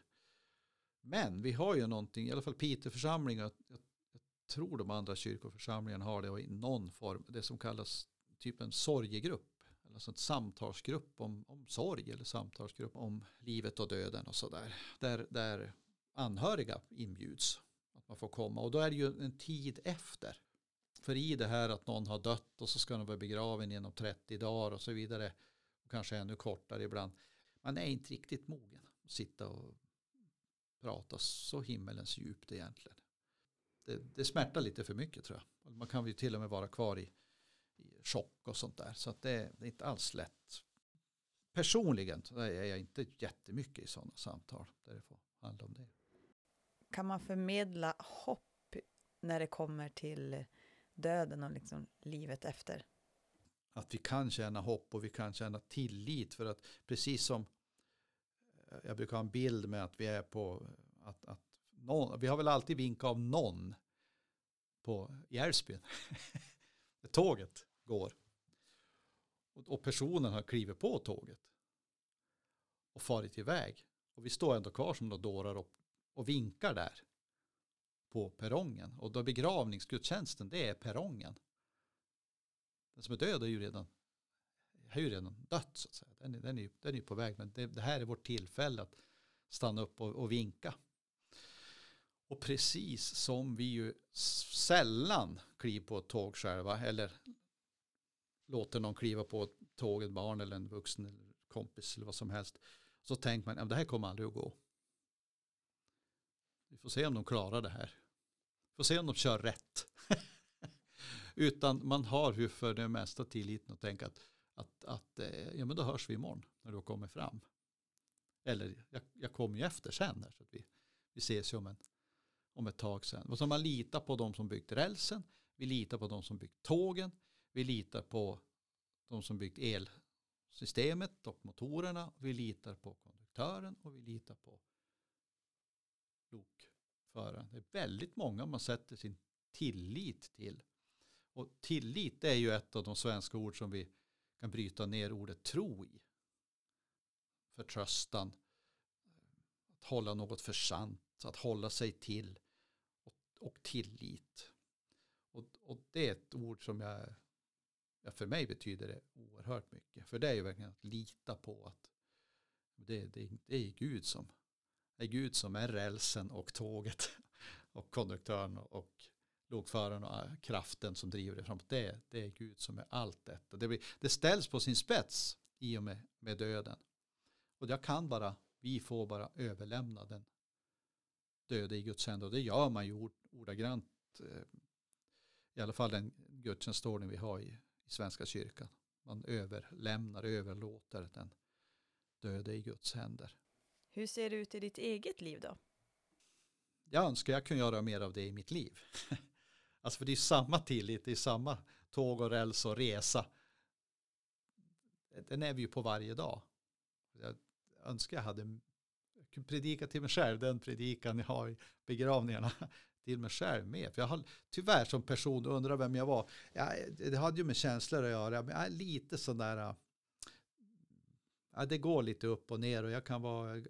[1.01, 3.81] Men vi har ju någonting, i alla fall Piteåförsamlingen, jag, jag,
[4.13, 8.73] jag tror de andra kyrkoförsamlingarna har det i någon form, det som kallas typ en
[8.73, 9.57] sorgegrupp.
[9.95, 14.75] Alltså en samtalsgrupp om, om sorg eller samtalsgrupp om livet och döden och sådär.
[15.01, 15.73] Där, där
[16.15, 17.61] anhöriga inbjuds.
[17.93, 20.37] Att man får komma och då är det ju en tid efter.
[21.07, 23.93] För i det här att någon har dött och så ska de vara begraven inom
[23.93, 25.33] 30 dagar och så vidare.
[25.85, 27.13] Och kanske ännu kortare ibland
[27.61, 29.75] man är inte riktigt mogen att sitta och
[30.81, 32.99] prata så himmelens djupt egentligen.
[33.85, 35.45] det, det smärtar lite för mycket tror jag.
[35.65, 37.13] Alltså, man kan ju till och med vara kvar i,
[37.77, 38.93] i chock och sånt där.
[38.93, 40.65] Så att det, det är inte alls lätt.
[41.53, 45.87] Personligen så är jag inte jättemycket i sådana samtal där det får handla om det.
[46.91, 48.77] Kan man förmedla hopp
[49.21, 50.45] när det kommer till
[50.97, 52.85] döden och liksom livet efter?
[53.73, 57.47] Att vi kan känna hopp och vi kan känna tillit för att precis som
[58.69, 60.67] eh, jag brukar ha en bild med att vi är på
[61.03, 63.75] att, att någon, vi har väl alltid vinkat av någon
[64.83, 65.79] på i Älvsbyn.
[67.11, 68.13] tåget går.
[69.55, 71.39] Och, och personen har klivit på tåget.
[72.93, 73.87] Och farit iväg.
[74.15, 75.71] Och vi står ändå kvar som då dårar och,
[76.15, 77.03] och vinkar där.
[78.17, 78.99] På perrongen.
[78.99, 81.39] Och då begravningsgudstjänsten det är perrongen.
[82.95, 83.87] Den som är död är ju redan,
[84.91, 86.13] är ju redan dött så att säga.
[86.19, 87.39] Den är, den är, den är på väg.
[87.39, 88.95] Men det, det här är vårt tillfälle att
[89.49, 90.75] stanna upp och, och vinka.
[92.27, 97.13] Och precis som vi ju sällan kliver på ett tåg själva eller
[98.47, 102.15] låter någon kliva på ett tåg, ett barn eller en vuxen eller kompis eller vad
[102.15, 102.59] som helst.
[103.03, 104.53] Så tänker man, att det här kommer aldrig att gå.
[106.69, 108.06] Vi får se om de klarar det här.
[108.77, 109.87] Får se om de kör rätt.
[111.35, 114.21] Utan man har ju för det mesta tilliten att tänka att,
[114.55, 117.41] att, att eh, ja, men då hörs vi imorgon när du kommer fram.
[118.45, 120.23] Eller jag, jag kommer ju efter sen.
[120.23, 120.65] Här, så att vi,
[121.13, 121.77] vi ses ju om, en,
[122.53, 123.27] om ett tag sen.
[123.31, 125.23] Och så man litar på de som byggt rälsen.
[125.57, 127.11] Vi litar på de som byggt tågen.
[127.53, 128.41] Vi litar på
[129.09, 132.13] de som byggt elsystemet och motorerna.
[132.19, 134.61] Vi litar på konduktören och vi litar på
[136.31, 136.66] lok
[137.17, 137.43] föra.
[137.53, 139.17] Det är väldigt många man sätter sin
[139.53, 140.63] tillit till.
[141.33, 143.89] Och tillit är ju ett av de svenska ord som vi
[144.41, 146.03] kan bryta ner ordet tro i.
[147.55, 148.33] Förtröstan,
[149.69, 152.39] att hålla något för sant, att hålla sig till
[153.05, 154.53] och, och tillit.
[155.31, 157.15] Och, och, det är ett ord som jag,
[158.15, 160.07] för mig betyder det oerhört mycket.
[160.07, 161.91] För det är ju verkligen att lita på att
[162.77, 164.29] det, det, det är Gud som
[164.97, 167.11] är Gud som är rälsen och tåget
[167.73, 168.93] och konduktören och
[169.49, 171.69] lokföraren och kraften som driver det framåt.
[171.69, 173.57] Det, det är Gud som är allt detta.
[173.57, 176.77] Det, blir, det ställs på sin spets i och med, med döden.
[177.59, 180.25] Och jag kan bara, vi får bara överlämna den
[181.47, 182.27] döde i Guds händer.
[182.27, 184.21] Och det gör man ju ordagrant.
[184.21, 184.43] Eh,
[185.55, 188.69] I alla fall den gudstjänstordning vi har i, i Svenska kyrkan.
[189.03, 191.31] Man överlämnar, överlåter den
[192.21, 193.37] döde i Guds händer.
[193.97, 195.57] Hur ser det ut i ditt eget liv då?
[196.91, 198.79] Jag önskar jag kunde göra mer av det i mitt liv.
[199.81, 201.59] Alltså för det är samma tillit, det är samma
[201.91, 203.27] tåg och räls och resa.
[205.29, 206.43] Den är vi ju på varje dag.
[207.21, 207.35] Jag
[207.85, 208.59] önskar jag hade
[209.47, 211.57] predika till mig själv, den predikan jag har i
[211.87, 212.53] begravningarna,
[213.05, 213.95] till mig själv med.
[213.95, 216.29] För jag har tyvärr som person undrar vem jag var.
[216.53, 219.75] Jag, det hade ju med känslor att göra, men jag är lite sån där, äh,
[221.57, 223.63] ja, det går lite upp och ner och jag kan vara,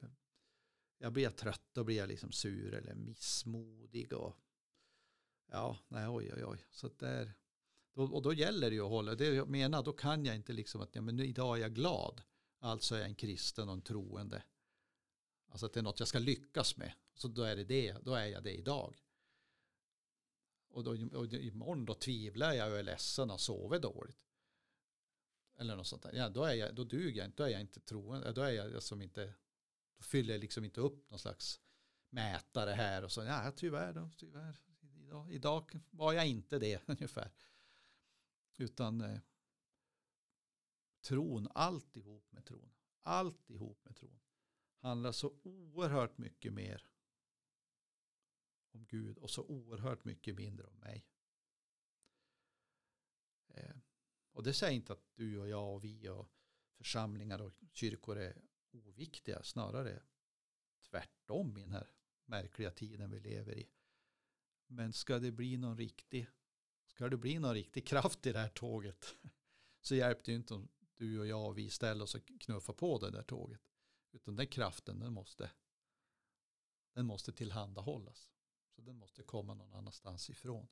[0.99, 4.37] jag blir trött, och blir jag liksom sur eller missmodig och
[5.49, 6.66] Ja, nej oj oj oj.
[6.70, 7.35] Så där,
[7.94, 10.81] och då gäller det ju att hålla, det jag menar, då kan jag inte liksom
[10.81, 12.22] att ja, men idag är jag glad.
[12.59, 14.42] Alltså är jag en kristen och en troende.
[15.49, 16.92] Alltså att det är något jag ska lyckas med.
[17.14, 18.96] Så då är det det, då är jag det idag.
[20.68, 24.26] Och, då, och imorgon då tvivlar jag och är ledsen och sover dåligt.
[25.59, 26.12] Eller något sånt där.
[26.12, 28.33] Ja, då, är jag, då duger jag inte, då är jag inte troende.
[28.33, 29.35] Då är jag som inte,
[29.97, 31.61] då fyller jag liksom inte upp någon slags
[32.11, 33.25] mätare här och så.
[33.25, 34.57] Ja, tyvärr då, tyvärr
[35.01, 37.33] idag, idag var jag inte det ungefär.
[38.57, 39.19] Utan eh,
[41.01, 44.20] tron, alltihop med tron, alltihop med tron
[44.87, 46.87] handlar så oerhört mycket mer
[48.70, 51.07] om Gud och så oerhört mycket mindre om mig.
[53.49, 53.76] Eh,
[54.37, 56.28] och det säger inte att du och jag och vi och
[56.78, 60.03] församlingar och kyrkor är oviktiga, snarare
[60.91, 61.91] tvärtom i den här
[62.24, 63.68] märkliga tiden vi lever i.
[64.66, 66.26] Men ska det bli någon riktig,
[66.87, 69.16] ska det bli någon riktig kraft i det här tåget
[69.80, 72.72] så hjälper det ju inte om du och jag och vi ställer oss och knuffar
[72.72, 73.61] på det där tåget.
[74.12, 75.51] Utan den kraften den måste,
[76.93, 78.30] den måste tillhandahållas.
[78.74, 80.68] Så den måste komma någon annanstans ifrån.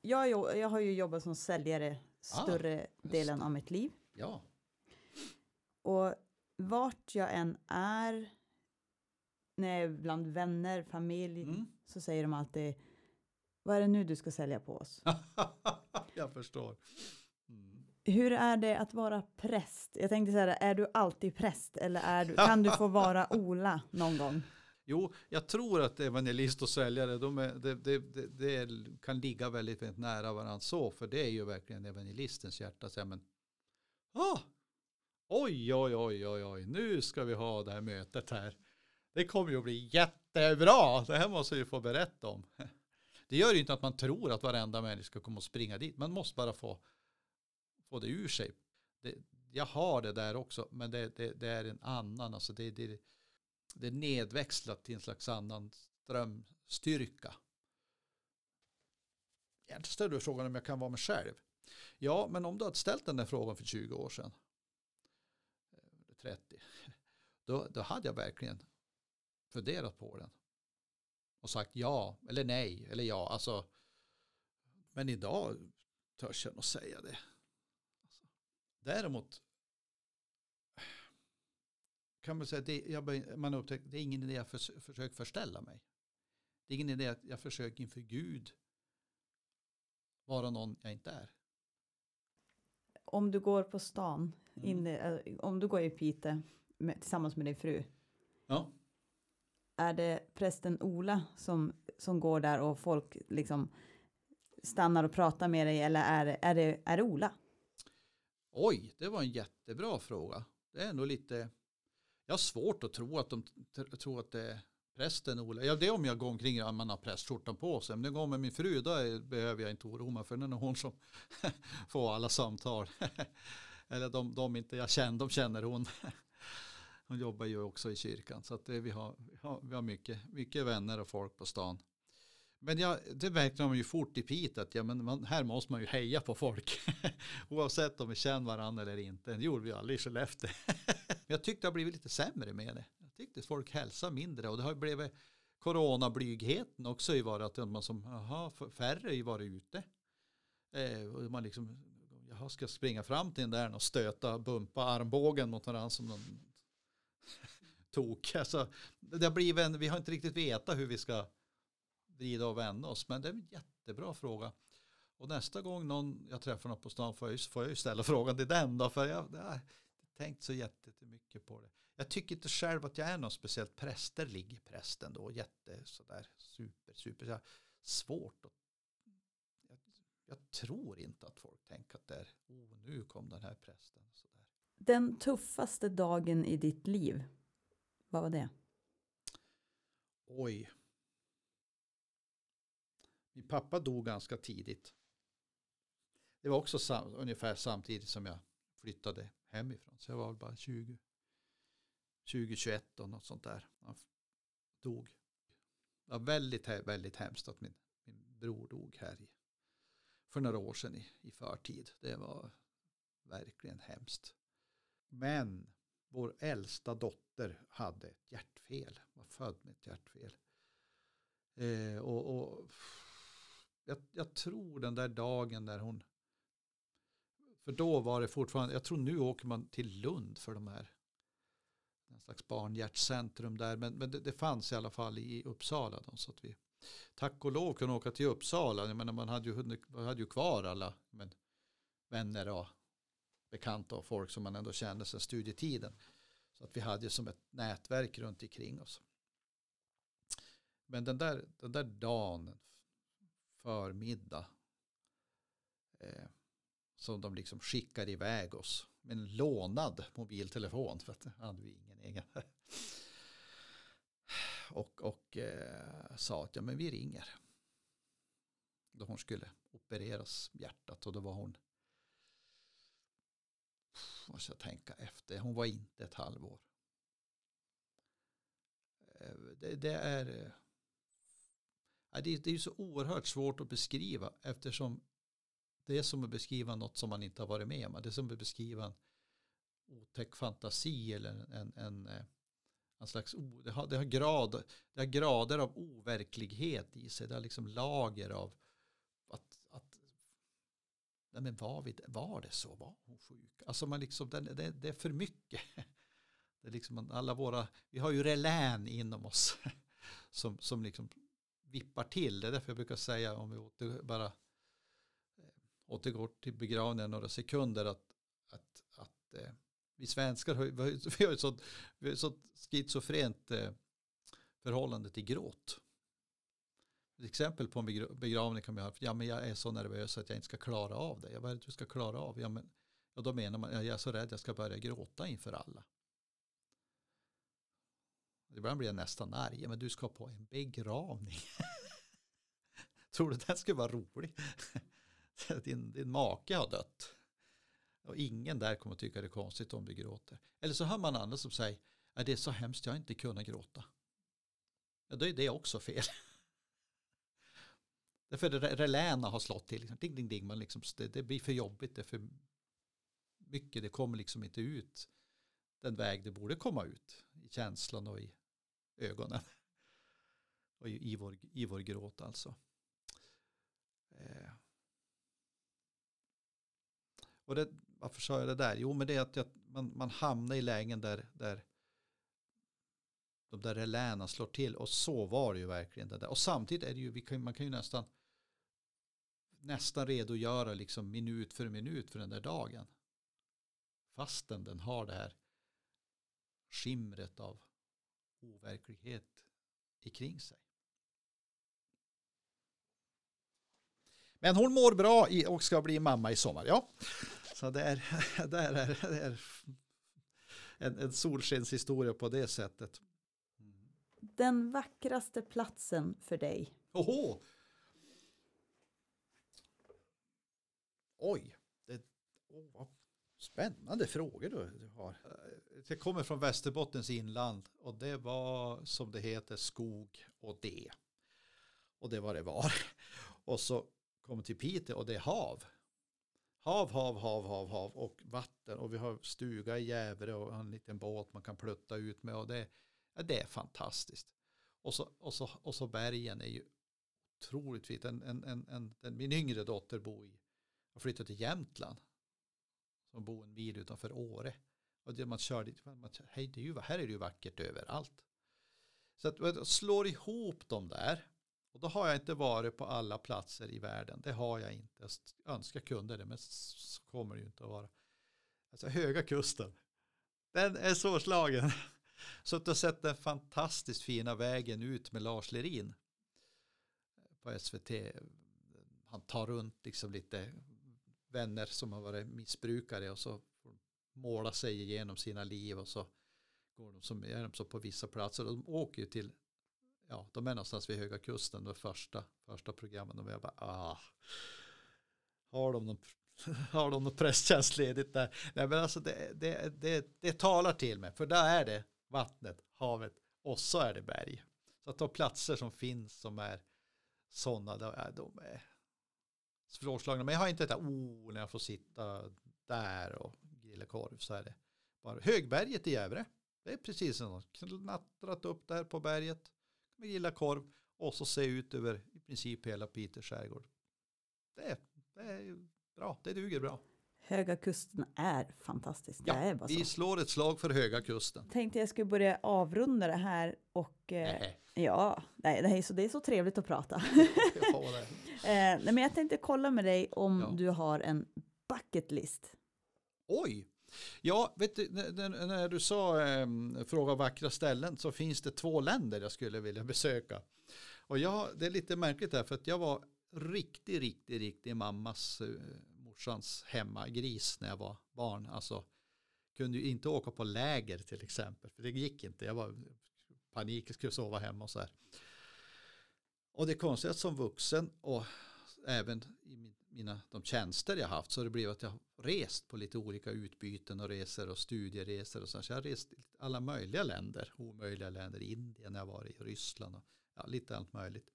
[0.00, 3.92] Jag, jag har ju jobbat som säljare ah, större ah, delen av mitt liv.
[4.12, 4.40] Ja.
[5.82, 6.14] Och
[6.56, 8.28] vart jag än är,
[9.56, 11.66] när jag är bland vänner, familj, mm.
[11.86, 12.74] så säger de alltid
[13.68, 15.02] vad är det nu du ska sälja på oss?
[16.14, 16.76] jag förstår.
[17.48, 17.84] Mm.
[18.04, 19.96] Hur är det att vara präst?
[20.00, 23.80] Jag tänkte säga, är du alltid präst eller är du, kan du få vara Ola
[23.90, 24.42] någon gång?
[24.90, 27.74] Jo, jag tror att evangelist och säljare, de är, de,
[28.28, 32.90] de, kan ligga väldigt, väldigt nära varandra så, för det är ju verkligen evangelistens hjärta.
[32.90, 33.20] Så, men,
[34.12, 34.38] ah,
[35.28, 38.56] oj, oj, oj, oj, oj, nu ska vi ha det här mötet här.
[39.12, 41.04] Det kommer ju att bli jättebra.
[41.04, 42.42] Det här måste vi få berätta om.
[43.28, 45.96] Det gör ju inte att man tror att varenda människa ska komma och springa dit.
[45.96, 46.78] Man måste bara få,
[47.90, 48.52] få det ur sig.
[49.02, 49.14] Det,
[49.52, 52.34] jag har det där också, men det, det, det är en annan.
[52.34, 53.00] Alltså det, det,
[53.74, 57.34] det är nedväxlat till en slags annan strömstyrka.
[59.66, 61.34] Egentligen ställer du frågan om jag kan vara mig själv.
[61.98, 64.32] Ja, men om du hade ställt den där frågan för 20 år sedan,
[65.72, 66.56] eh, 30,
[67.44, 68.62] då, då hade jag verkligen
[69.48, 70.30] funderat på den.
[71.40, 73.28] Och sagt ja, eller nej, eller ja.
[73.28, 73.68] Alltså,
[74.92, 75.72] men idag
[76.16, 77.18] törs jag nog säga det.
[78.02, 78.22] Alltså,
[78.80, 79.42] däremot
[82.28, 85.14] kan man säga att det, jag, man upptäckt, det är ingen idé att för, försöka
[85.14, 85.82] förställa mig.
[86.66, 88.50] Det är ingen idé att jag försöker inför Gud
[90.24, 91.30] vara någon jag inte är.
[93.04, 94.68] Om du går på stan, mm.
[94.68, 96.42] inne, om du går i Pite
[96.78, 97.84] med, tillsammans med din fru.
[98.46, 98.72] Ja.
[99.76, 103.68] Är det prästen Ola som, som går där och folk liksom
[104.62, 107.32] stannar och pratar med dig eller är, är, det, är det Ola?
[108.52, 110.44] Oj, det var en jättebra fråga.
[110.72, 111.48] Det är nog lite,
[112.28, 113.42] jag har svårt att tro att de
[113.98, 114.60] tror att det är
[114.96, 115.64] prästen Ola.
[115.64, 117.94] Ja, det är om jag går omkring och man har prästskjortan på sig.
[117.94, 120.50] Om det går med min fru, då behöver jag inte oroa mig för det är
[120.50, 120.92] hon som
[121.88, 122.86] får alla samtal.
[123.88, 125.86] Eller de, de inte jag känner, de känner hon.
[127.06, 128.42] Hon jobbar ju också i kyrkan.
[128.42, 131.46] Så att det, vi har, vi har, vi har mycket, mycket vänner och folk på
[131.46, 131.78] stan.
[132.60, 135.72] Men ja, det märkte man ju fort i Piteå att ja, men man, här måste
[135.72, 136.80] man ju heja på folk.
[137.48, 139.36] Oavsett om vi känner varandra eller inte.
[139.36, 140.50] Det gjorde vi aldrig i Skellefteå.
[141.26, 142.84] jag tyckte det har blivit lite sämre med det.
[142.98, 145.12] Jag tyckte folk hälsar mindre och det har blivit
[145.58, 149.82] coronablygheten också i varit att man som, aha, färre i varit ute.
[150.74, 151.78] Eh, och man liksom,
[152.30, 156.40] jaha, ska springa fram till den där och stöta, bumpa armbågen mot varandra som någon
[157.90, 158.34] tok.
[158.34, 161.26] Alltså, det har blivit en, vi har inte riktigt vetat hur vi ska
[162.18, 163.08] vrida och vända oss.
[163.08, 164.52] Men det är en jättebra fråga.
[165.16, 167.76] Och nästa gång någon jag träffar någon på stan får jag, ju, får jag ju
[167.76, 168.90] ställa frågan till den då.
[168.90, 169.60] För jag, har
[170.16, 171.68] tänkt så jättemycket på det.
[171.96, 175.32] Jag tycker inte själv att jag är någon speciellt prästerlig prästen då.
[175.32, 177.26] Jätte sådär super, super.
[177.26, 177.40] Så
[177.82, 178.52] svårt att
[179.68, 179.78] jag,
[180.26, 184.02] jag, tror inte att folk tänker att det är, oh nu kom den här prästen.
[184.14, 184.44] Sådär.
[184.78, 187.24] Den tuffaste dagen i ditt liv,
[188.08, 188.48] vad var det?
[190.26, 190.70] Oj.
[193.38, 194.94] Min pappa dog ganska tidigt.
[196.40, 198.38] Det var också sam ungefär samtidigt som jag
[198.80, 199.98] flyttade hemifrån.
[199.98, 200.98] Så jag var väl bara 20,
[202.24, 203.68] 20 21 och något sånt där.
[203.80, 203.94] Han
[204.82, 205.08] dog.
[206.04, 207.74] Det var väldigt, väldigt hemskt att min,
[208.04, 209.30] min bror dog här i,
[210.28, 211.90] för några år sedan i, i förtid.
[212.00, 212.50] Det var
[213.22, 214.34] verkligen hemskt.
[215.08, 215.70] Men
[216.08, 220.36] vår äldsta dotter hade ett hjärtfel, var född med ett hjärtfel.
[221.54, 222.70] Eh, och, och
[223.88, 226.02] jag, jag, tror den där dagen där hon,
[227.64, 230.90] för då var det fortfarande, jag tror nu åker man till Lund för de här,
[232.08, 236.02] en slags barnhjärtcentrum där, men, men det, det, fanns i alla fall i Uppsala.
[236.06, 236.56] Då, så att vi,
[237.14, 240.26] tack och lov kunde åka till Uppsala, jag menar, man hade ju, man hade ju
[240.26, 241.30] kvar alla men,
[242.08, 242.66] vänner och
[243.50, 245.96] bekanta och folk som man ändå kände sedan studietiden.
[246.58, 249.02] Så att vi hade som ett nätverk runt omkring oss.
[250.86, 252.58] Men den där, den där dagen,
[253.68, 254.46] förmiddag,
[255.98, 256.28] eh,
[256.96, 261.72] som de liksom skickar iväg oss med en lånad mobiltelefon för att det hade vi
[261.72, 262.24] ingen egen.
[264.70, 267.28] och och eh, sa att ja, men vi ringer.
[268.92, 271.56] Då hon skulle opereras hjärtat och då var hon
[274.28, 275.38] måste jag tänka efter.
[275.38, 276.60] Hon var inte ett halvår.
[279.06, 280.52] Eh, det, det är eh,
[282.12, 285.00] det är ju så oerhört svårt att beskriva eftersom
[285.86, 288.02] det är som att beskriva något som man inte har varit med om.
[288.02, 288.92] Det är som att beskriva en
[289.86, 294.62] otäck fantasi eller en, en, en, eh, slags, o, slags, det har, det, har grad,
[294.92, 297.28] det har grader av overklighet i sig.
[297.28, 298.52] Det har liksom lager av
[299.28, 300.00] att, att
[301.30, 302.74] nej men var, vi, var det så?
[302.74, 303.62] Var hon sjuk?
[303.66, 305.60] Alltså man liksom, det, det, det är för mycket.
[306.60, 309.56] Det är liksom alla våra, vi har ju relän inom oss
[310.30, 311.08] som, som liksom
[311.70, 312.40] vippar till.
[312.40, 314.32] Det är därför jag brukar säga om vi åter, bara eh,
[315.86, 318.12] återgår till begravningen några sekunder att,
[318.50, 319.50] att, att eh,
[319.96, 320.64] vi svenskar har,
[321.18, 321.62] vi har ett sånt,
[321.98, 323.70] vi har ett sånt schizofrent eh,
[324.62, 325.80] förhållande till gråt.
[327.18, 330.18] Ett exempel på en begra- begravning kan man ha, ja men jag är så nervös
[330.18, 331.32] att jag inte ska klara av det.
[331.32, 332.40] Jag, vad är det du ska klara av?
[332.40, 332.70] Ja, men,
[333.14, 335.84] och då menar man, ja, jag är så rädd jag ska börja gråta inför alla.
[338.56, 341.38] Ibland blir jag nästan arg, men du ska på en begravning.
[343.16, 344.34] Tror du den skulle vara rolig?
[345.64, 347.14] din, din make har dött.
[348.02, 350.38] Och ingen där kommer att tycka det är konstigt om du gråter.
[350.60, 351.78] Eller så hör man andra som säger,
[352.14, 353.84] är det är så hemskt jag har inte kunnat gråta.
[355.08, 356.02] Ja, då är det också fel.
[358.28, 359.80] Därför reläna har slått till.
[359.80, 362.28] Liksom, ding, ding, ding, man liksom, det, det, blir för jobbigt, det är för
[363.38, 365.08] mycket, det kommer liksom inte ut
[365.80, 367.24] den väg det borde komma ut.
[367.44, 368.34] I känslan och i
[368.98, 369.40] ögonen.
[370.78, 372.54] Och i, vår, i vår gråt alltså.
[374.10, 374.50] Eh.
[377.44, 377.68] Och det,
[377.98, 378.76] varför sa jag det där?
[378.76, 381.64] Jo, men det är att jag, man, man hamnar i lägen där, där
[383.48, 384.76] de där reläna slår till.
[384.76, 386.08] Och så var det ju verkligen.
[386.08, 386.28] Det där.
[386.28, 388.04] Och samtidigt är det ju, vi kan, man kan ju nästan
[389.60, 392.86] nästan redogöra liksom minut för minut för den där dagen.
[394.14, 395.34] Fastän den har det här
[396.70, 397.60] skimret av
[398.40, 399.24] overklighet
[400.00, 400.58] ikring sig.
[404.38, 406.64] Men hon mår bra och ska bli mamma i sommar.
[406.66, 406.88] Ja,
[407.54, 407.96] så det är,
[408.48, 408.72] det är,
[409.10, 409.40] det är
[410.78, 413.00] en, en solskenshistoria på det sättet.
[414.20, 416.74] Den vackraste platsen för dig?
[416.92, 417.44] Oho!
[421.18, 422.02] Oj, det,
[422.48, 422.88] oh, vad
[423.52, 425.16] spännande frågor du, du har.
[425.88, 430.88] Jag kommer från Västerbottens inland och det var som det heter skog och det.
[431.98, 432.72] Och det var det var.
[433.44, 433.86] Och så
[434.22, 435.64] kom till Piteå och det är hav.
[436.62, 440.70] Hav, hav, hav, hav, hav och vatten och vi har stuga i Gävle och en
[440.70, 442.68] liten båt man kan plutta ut med och det,
[443.14, 444.28] ja, det är fantastiskt.
[444.82, 446.64] Och så, och, så, och så bergen är ju
[447.38, 448.04] otroligt fint.
[448.04, 450.38] En, en, en, en, min yngre dotter bor i
[450.92, 452.00] och flyttade till Jämtland.
[453.18, 454.54] Som bor en mil utanför Åre.
[455.04, 457.60] Och det man kör dit, man, hej, det är ju, här är det ju vackert
[457.60, 458.24] överallt.
[459.16, 461.26] Så att jag slår ihop dem där.
[461.72, 464.20] Och då har jag inte varit på alla platser i världen.
[464.24, 465.08] Det har jag inte.
[465.44, 467.88] Jag önskar kunde det, men så kommer det ju inte att vara.
[468.70, 469.72] Alltså höga kusten.
[470.52, 471.70] Den är svårslagen.
[472.42, 475.94] Så att du har sett den fantastiskt fina vägen ut med Lars Lerin
[477.42, 477.90] på SVT.
[479.06, 480.52] Han tar runt liksom lite
[481.28, 483.40] vänner som har varit missbrukare och så
[484.12, 486.06] måla sig igenom sina liv och så
[486.76, 488.46] går de som är de så på vissa platser.
[488.46, 489.32] och De åker ju till,
[490.08, 493.18] ja, de är någonstans vid Höga Kusten, de första, första programmen.
[493.18, 493.98] Och jag bara, ah,
[495.50, 495.98] har de någon,
[496.70, 498.34] har de någon presstjänst ledigt där?
[498.54, 502.60] Nej, men alltså det, det, det, det talar till mig, för där är det vattnet,
[502.74, 504.44] havet och så är det berg.
[504.84, 506.60] Så att de platser som finns som är
[507.30, 507.76] sådana,
[508.10, 508.62] de är,
[509.68, 510.24] svårslagna.
[510.24, 512.30] Men jag har inte det där, oh, när jag får sitta
[512.66, 514.54] där och grilla korv så är det
[515.02, 516.24] bara Högberget i Gävle.
[516.64, 519.50] Det är precis som knattrat upp där på berget
[519.96, 523.64] med grilla korv och så se ut över i princip hela Piteå skärgård.
[524.54, 524.78] Det
[525.14, 525.66] det är
[525.96, 526.80] bra, det duger bra.
[527.28, 529.22] Höga kusten är fantastisk.
[529.24, 531.48] Ja, är vi slår ett slag för Höga kusten.
[531.48, 536.04] Tänkte jag skulle börja avrunda det här och eh, ja, nej, det, är så, det
[536.04, 536.96] är så trevligt att prata.
[536.96, 537.00] eh,
[538.44, 540.54] nej, men jag tänkte kolla med dig om ja.
[540.56, 541.26] du har en
[541.68, 542.52] bucket list.
[543.26, 543.68] Oj!
[544.20, 546.46] Ja, vet du, när, du sa eh,
[546.86, 550.42] fråga vackra ställen så finns det två länder jag skulle vilja besöka.
[551.06, 553.04] Och jag, det är lite märkligt där för att jag var
[553.36, 555.42] riktigt, riktigt, riktigt mammas
[556.18, 558.46] brorsans hemmagris när jag var barn.
[558.46, 558.84] Alltså
[559.56, 561.70] kunde ju inte åka på läger till exempel.
[561.70, 562.44] För det gick inte.
[562.44, 562.74] Jag var
[563.52, 564.90] panik, jag skulle sova hemma och så här.
[566.52, 568.24] Och det konstiga som vuxen och
[568.86, 569.56] även i
[569.88, 573.30] mina, de tjänster jag haft så har det blivit att jag rest på lite olika
[573.30, 575.62] utbyten och resor och studieresor och så.
[575.62, 579.44] Så jag har rest i alla möjliga länder, omöjliga länder, Indien, jag har varit i
[579.44, 580.04] Ryssland och
[580.34, 581.30] ja, lite allt möjligt.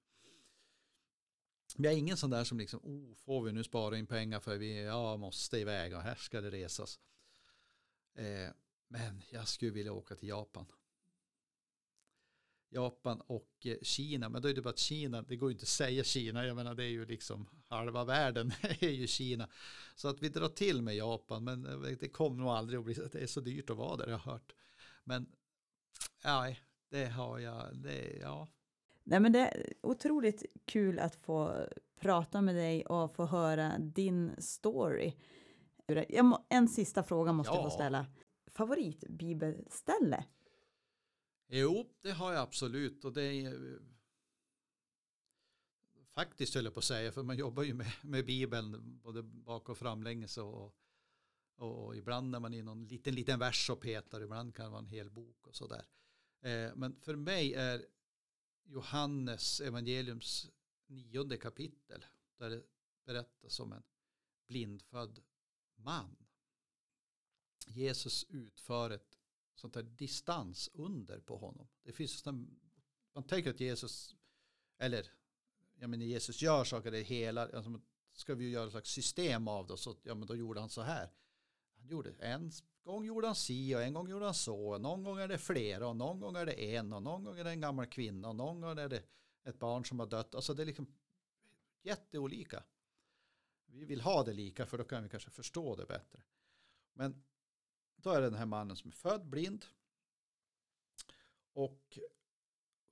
[1.76, 4.40] Men jag är ingen sån där som liksom, oh, får vi nu spara in pengar
[4.40, 7.00] för vi ja, måste iväg och här ska det resas.
[8.16, 8.50] Eh,
[8.88, 10.66] men jag skulle vilja åka till Japan.
[12.70, 15.64] Japan och eh, Kina, men då är det bara att Kina, det går ju inte
[15.64, 19.50] att säga Kina, jag menar det är ju liksom halva världen är ju Kina.
[19.96, 22.94] Så att vi drar till med Japan, men eh, det kommer nog aldrig att bli,
[22.94, 24.54] det är så dyrt att vara där, jag har hört.
[25.04, 25.26] Men
[26.24, 26.60] nej,
[26.90, 28.48] det har jag, det, ja,
[29.04, 31.68] Nej, men det är otroligt kul att få
[32.00, 35.14] prata med dig och få höra din story.
[36.50, 37.56] En sista fråga måste ja.
[37.56, 38.06] jag få ställa.
[38.48, 40.26] Favoritbibelställe?
[41.48, 43.80] Jo, det har jag absolut och det är
[46.14, 49.70] faktiskt höll jag på att säga för man jobbar ju med, med Bibeln både bak
[49.70, 50.76] och framlänges och,
[51.58, 54.72] och, och ibland när man är någon liten liten vers och petar ibland kan det
[54.72, 55.86] vara en hel bok och sådär.
[56.42, 57.86] Eh, men för mig är
[58.66, 60.52] Johannes evangeliums
[60.88, 62.06] nionde kapitel
[62.38, 62.64] där det
[63.06, 63.84] berättas om en
[64.48, 65.20] blindfödd
[65.76, 66.16] man.
[67.68, 69.18] Jesus utför ett
[69.56, 71.68] sånt här distansunder på honom.
[71.84, 72.26] Det finns
[73.14, 74.16] man tänker att Jesus,
[74.78, 75.12] eller
[75.76, 77.82] jag menar Jesus gör saker det hela, alltså,
[78.14, 80.82] ska vi göra ett slags system av det, så ja men då gjorde han så
[80.82, 81.14] här.
[81.76, 82.52] Han gjorde, en
[82.84, 85.88] gång gjorde han si och en gång gjorde han så, någon gång är det flera
[85.88, 88.36] och någon gång är det en och någon gång är det en gammal kvinna och
[88.36, 89.04] någon gång är det
[89.44, 90.36] ett barn som har dött.
[90.36, 90.88] Alltså det är liksom
[91.82, 92.64] jätteolika.
[93.66, 96.24] Vi vill ha det lika för då kan vi kanske förstå det bättre.
[96.94, 97.24] Men
[97.96, 99.66] då är det den här mannen som är född blind.
[101.54, 102.00] Och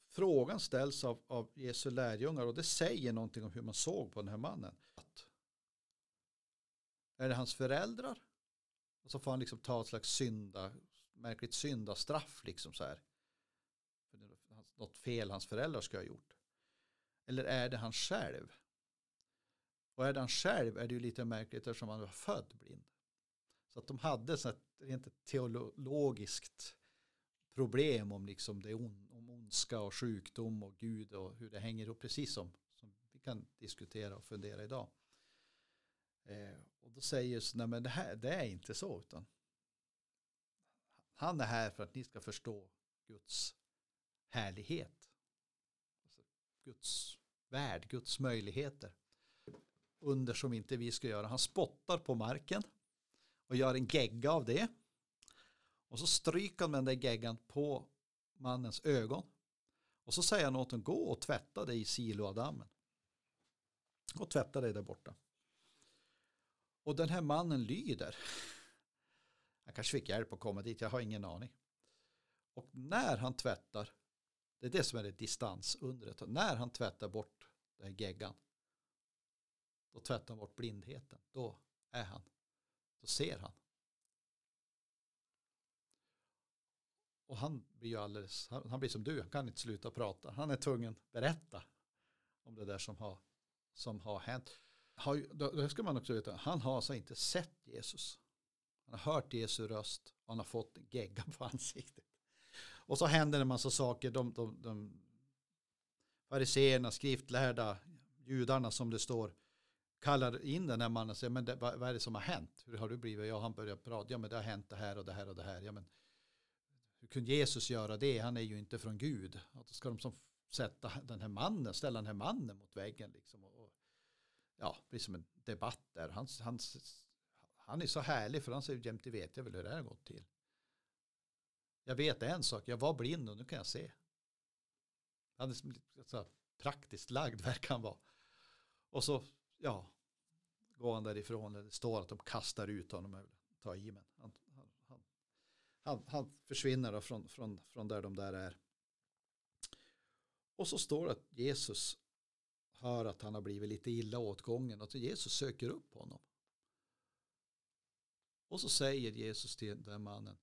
[0.07, 4.21] frågan ställs av, av Jesu lärjungar och det säger någonting om hur man såg på
[4.21, 4.75] den här mannen.
[7.17, 8.19] Är det hans föräldrar?
[9.03, 10.73] Och så får han liksom ta ett slags synda,
[11.13, 13.01] märkligt syndastraff liksom så här.
[14.09, 14.19] För
[14.75, 16.37] något fel hans föräldrar ska ha gjort.
[17.25, 18.57] Eller är det han själv?
[19.95, 22.85] Och är det han själv är det ju lite märkligt eftersom han var född blind.
[23.69, 26.77] Så att de hade så ett rent teologiskt
[27.53, 31.85] problem om liksom det on, om ondska och sjukdom och Gud och hur det hänger
[31.85, 34.89] ihop precis som, som vi kan diskutera och fundera idag.
[36.23, 39.25] Eh, och då säger Jesus, nej men det här det är inte så utan
[41.21, 42.69] han är här för att ni ska förstå
[43.07, 43.55] Guds
[44.27, 45.09] härlighet.
[46.03, 46.21] Alltså
[46.63, 47.19] Guds
[47.49, 48.93] värld, Guds möjligheter.
[49.99, 51.27] Under som inte vi ska göra.
[51.27, 52.63] Han spottar på marken
[53.47, 54.67] och gör en gegga av det.
[55.87, 57.87] Och så stryker han med den där geggan på
[58.33, 59.23] mannens ögon.
[60.03, 62.67] Och så säger han åt honom, gå och tvätta dig i Siloadammen.
[64.19, 65.15] Och tvätta dig där borta.
[66.83, 68.15] Och den här mannen lyder.
[69.65, 71.53] Han kanske fick hjälp att komma dit, jag har ingen aning.
[72.53, 73.93] Och när han tvättar,
[74.59, 78.33] det är det som är det distansundret, när han tvättar bort den här geggan,
[79.91, 81.59] då tvättar han bort blindheten, då
[81.91, 82.21] är han,
[82.99, 83.51] då ser han.
[87.25, 90.31] Och han blir ju alldeles, han, blir som du, han kan inte sluta prata.
[90.31, 91.63] Han är tvungen berätta
[92.43, 93.19] om det där som har,
[93.73, 94.59] som har hänt.
[95.01, 98.19] Har, då, ska man också veta, han har alltså inte sett Jesus.
[98.85, 102.05] Han har hört Jesu röst och han har fått gegga på ansiktet.
[102.63, 104.11] Och så händer det en massa saker.
[104.11, 105.01] De, de, de
[106.29, 107.77] fariseerna, skriftlärda,
[108.25, 109.33] judarna som det står,
[109.99, 112.21] kallar in den här mannen och säger, men det, vad, vad, är det som har
[112.21, 112.63] hänt?
[112.67, 113.27] Hur har du blivit?
[113.27, 115.35] Ja, han börjar prata, ja men det har hänt det här och det här och
[115.35, 115.61] det här.
[115.61, 115.85] Ja, men
[116.99, 118.19] hur kunde Jesus göra det?
[118.19, 119.39] Han är ju inte från Gud.
[119.65, 123.43] Ska de som sätta den här mannen, ställa den här mannen mot väggen liksom.
[123.43, 123.60] Och
[124.61, 126.09] ja, det blir som en debatt där.
[126.09, 126.59] Han, han,
[127.57, 129.75] han är så härlig för han säger jämt det vet jag väl hur det här
[129.75, 130.25] har gått till.
[131.83, 133.91] Jag vet en sak, jag var blind och nu kan jag se.
[135.35, 135.73] Han är som,
[136.05, 136.25] så
[136.57, 137.97] praktiskt lagd verkar han vara.
[138.89, 139.25] Och så,
[139.57, 139.91] ja,
[140.75, 141.53] går han därifrån.
[141.53, 143.27] Det står att de kastar ut honom.
[143.61, 144.31] Ta i men han,
[145.83, 148.57] han, han försvinner från, från, från där de där är.
[150.55, 152.00] Och så står det att Jesus
[152.81, 156.19] hör att han har blivit lite illa åtgången och att Jesus söker upp honom.
[158.47, 160.37] Och så säger Jesus till den mannen,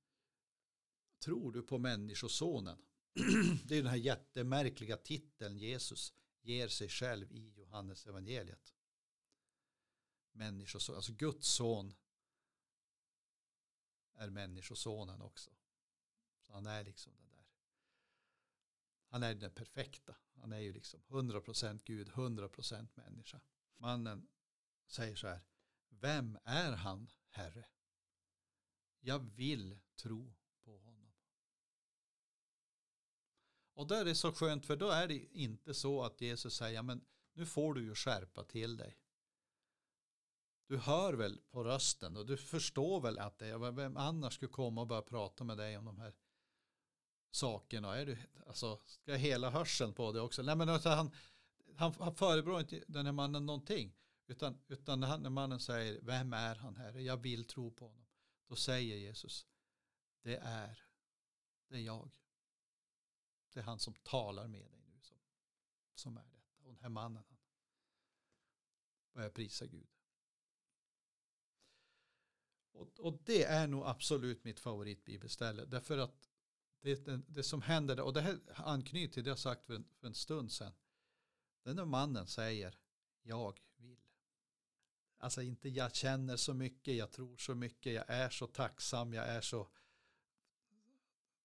[1.18, 2.78] tror du på människosonen?
[3.64, 8.74] Det är den här jättemärkliga titeln Jesus ger sig själv i Johannes evangeliet.
[10.32, 11.94] Människoson, alltså Guds son
[14.14, 15.50] är människosonen också.
[16.42, 17.46] Så han är liksom den där.
[19.08, 20.16] Han är den perfekta.
[20.40, 23.40] Han är ju liksom 100% Gud, 100% människa.
[23.76, 24.28] Mannen
[24.86, 25.40] säger så här.
[25.88, 27.66] Vem är han, Herre?
[29.00, 30.34] Jag vill tro
[30.64, 31.12] på honom.
[33.74, 36.82] Och där är det så skönt för då är det inte så att Jesus säger
[36.82, 38.98] men nu får du ju skärpa till dig.
[40.66, 44.48] Du hör väl på rösten och du förstår väl att det är, vem annars skulle
[44.48, 46.14] komma och börja prata med dig om de här
[47.30, 47.96] sakerna.
[47.96, 50.42] Är du, alltså, ska jag hela hörseln på det också?
[50.42, 51.10] Nej, men alltså, han,
[51.76, 53.94] han, han förebrår inte den här mannen någonting.
[54.26, 56.98] Utan, utan när, han, när mannen säger, vem är han här?
[56.98, 58.06] Jag vill tro på honom.
[58.46, 59.46] Då säger Jesus,
[60.22, 60.84] det är,
[61.68, 62.10] det är jag.
[63.52, 65.18] Det är han som talar med dig nu som,
[65.94, 66.64] som är detta.
[66.64, 67.38] Och den här mannen, han
[69.12, 69.88] börjar prisa Gud.
[72.72, 75.64] Och, och det är nog absolut mitt favoritbibelställe.
[75.64, 76.27] Därför att
[76.80, 79.84] det, det, det som händer, och det här anknyter till det jag sagt för en,
[80.00, 80.72] för en stund sedan.
[81.62, 82.78] Den där mannen säger,
[83.22, 84.00] jag vill.
[85.18, 89.28] Alltså inte jag känner så mycket, jag tror så mycket, jag är så tacksam, jag
[89.28, 89.68] är så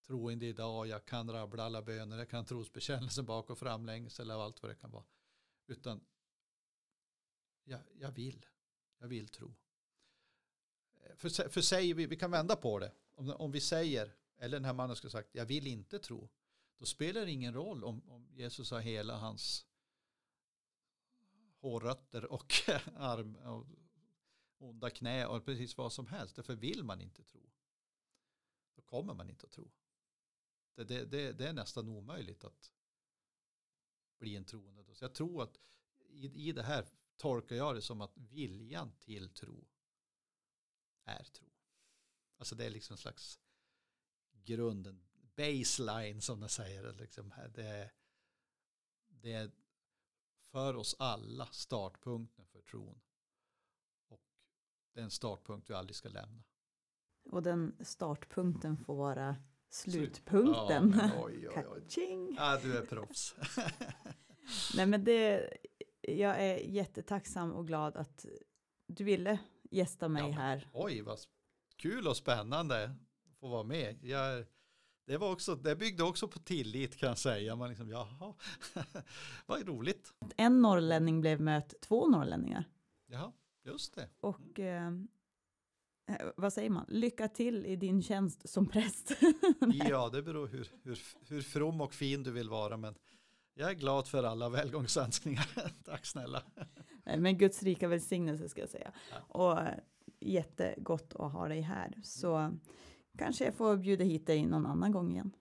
[0.05, 4.61] troende idag, jag kan rabbla alla böner, jag kan trosbekännelsen bak och framlänges eller allt
[4.61, 5.05] vad det kan vara.
[5.67, 6.05] Utan
[7.63, 8.45] jag, jag vill,
[8.97, 9.55] jag vill tro.
[10.95, 14.57] Eh, för, för säger vi, vi kan vända på det, om, om vi säger, eller
[14.57, 16.29] den här mannen skulle sagt, jag vill inte tro,
[16.77, 19.65] då spelar det ingen roll om, om Jesus har hela hans
[21.59, 22.53] hårrötter och
[22.95, 23.67] arm och
[24.57, 26.35] onda knä och precis vad som helst.
[26.35, 27.51] Därför vill man inte tro.
[28.75, 29.71] Då kommer man inte att tro.
[30.75, 32.71] Det, det, det, det är nästan omöjligt att
[34.17, 34.95] bli en troende.
[34.95, 35.59] Så jag tror att
[36.09, 36.87] i, i det här
[37.17, 39.67] tolkar jag det som att viljan till tro
[41.03, 41.49] är tro.
[42.37, 43.39] Alltså det är liksom en slags
[44.45, 45.03] grunden,
[45.35, 46.93] baseline som de säger.
[46.93, 47.91] Liksom, det, är,
[49.07, 49.51] det är
[50.51, 53.01] för oss alla startpunkten för tron.
[54.07, 54.21] Och
[54.93, 56.43] det är en startpunkt vi aldrig ska lämna.
[57.31, 59.35] Och den startpunkten får vara
[59.69, 60.93] slutpunkten.
[60.97, 62.35] Ja, oj, oj, oj.
[62.37, 63.35] Ja, du är proffs.
[64.75, 65.53] Nej, men det,
[66.01, 68.25] jag är jättetacksam och glad att
[68.87, 69.39] du ville
[69.71, 70.69] gästa mig ja, här.
[70.73, 71.19] Oj, vad
[71.75, 72.95] kul och spännande
[73.43, 74.03] få vara med.
[74.03, 74.45] Jag,
[75.05, 77.55] det, var också, det byggde också på tillit kan jag säga.
[77.55, 78.33] Man liksom, jaha,
[79.45, 80.13] vad roligt.
[80.37, 82.69] En norrlänning blev mött två norrlänningar.
[83.07, 83.31] Jaha,
[83.63, 84.09] just det.
[84.19, 84.87] Och eh,
[86.07, 89.11] eh vad säger man, lycka till i din tjänst som präst.
[89.89, 92.77] ja, det beror hur, hur, hur from och fin du vill vara.
[92.77, 92.95] Men
[93.53, 95.47] jag är glad för alla välgångsönskningar.
[95.83, 96.43] Tack snälla.
[97.03, 98.91] Men Guds rika välsignelse ska jag säga.
[99.11, 99.17] Ja.
[99.27, 99.77] Och eh,
[100.19, 101.99] jättegott att ha dig här.
[102.03, 102.51] Så
[103.18, 105.32] kanske jag får bjuda hit dig någon annan gång igen.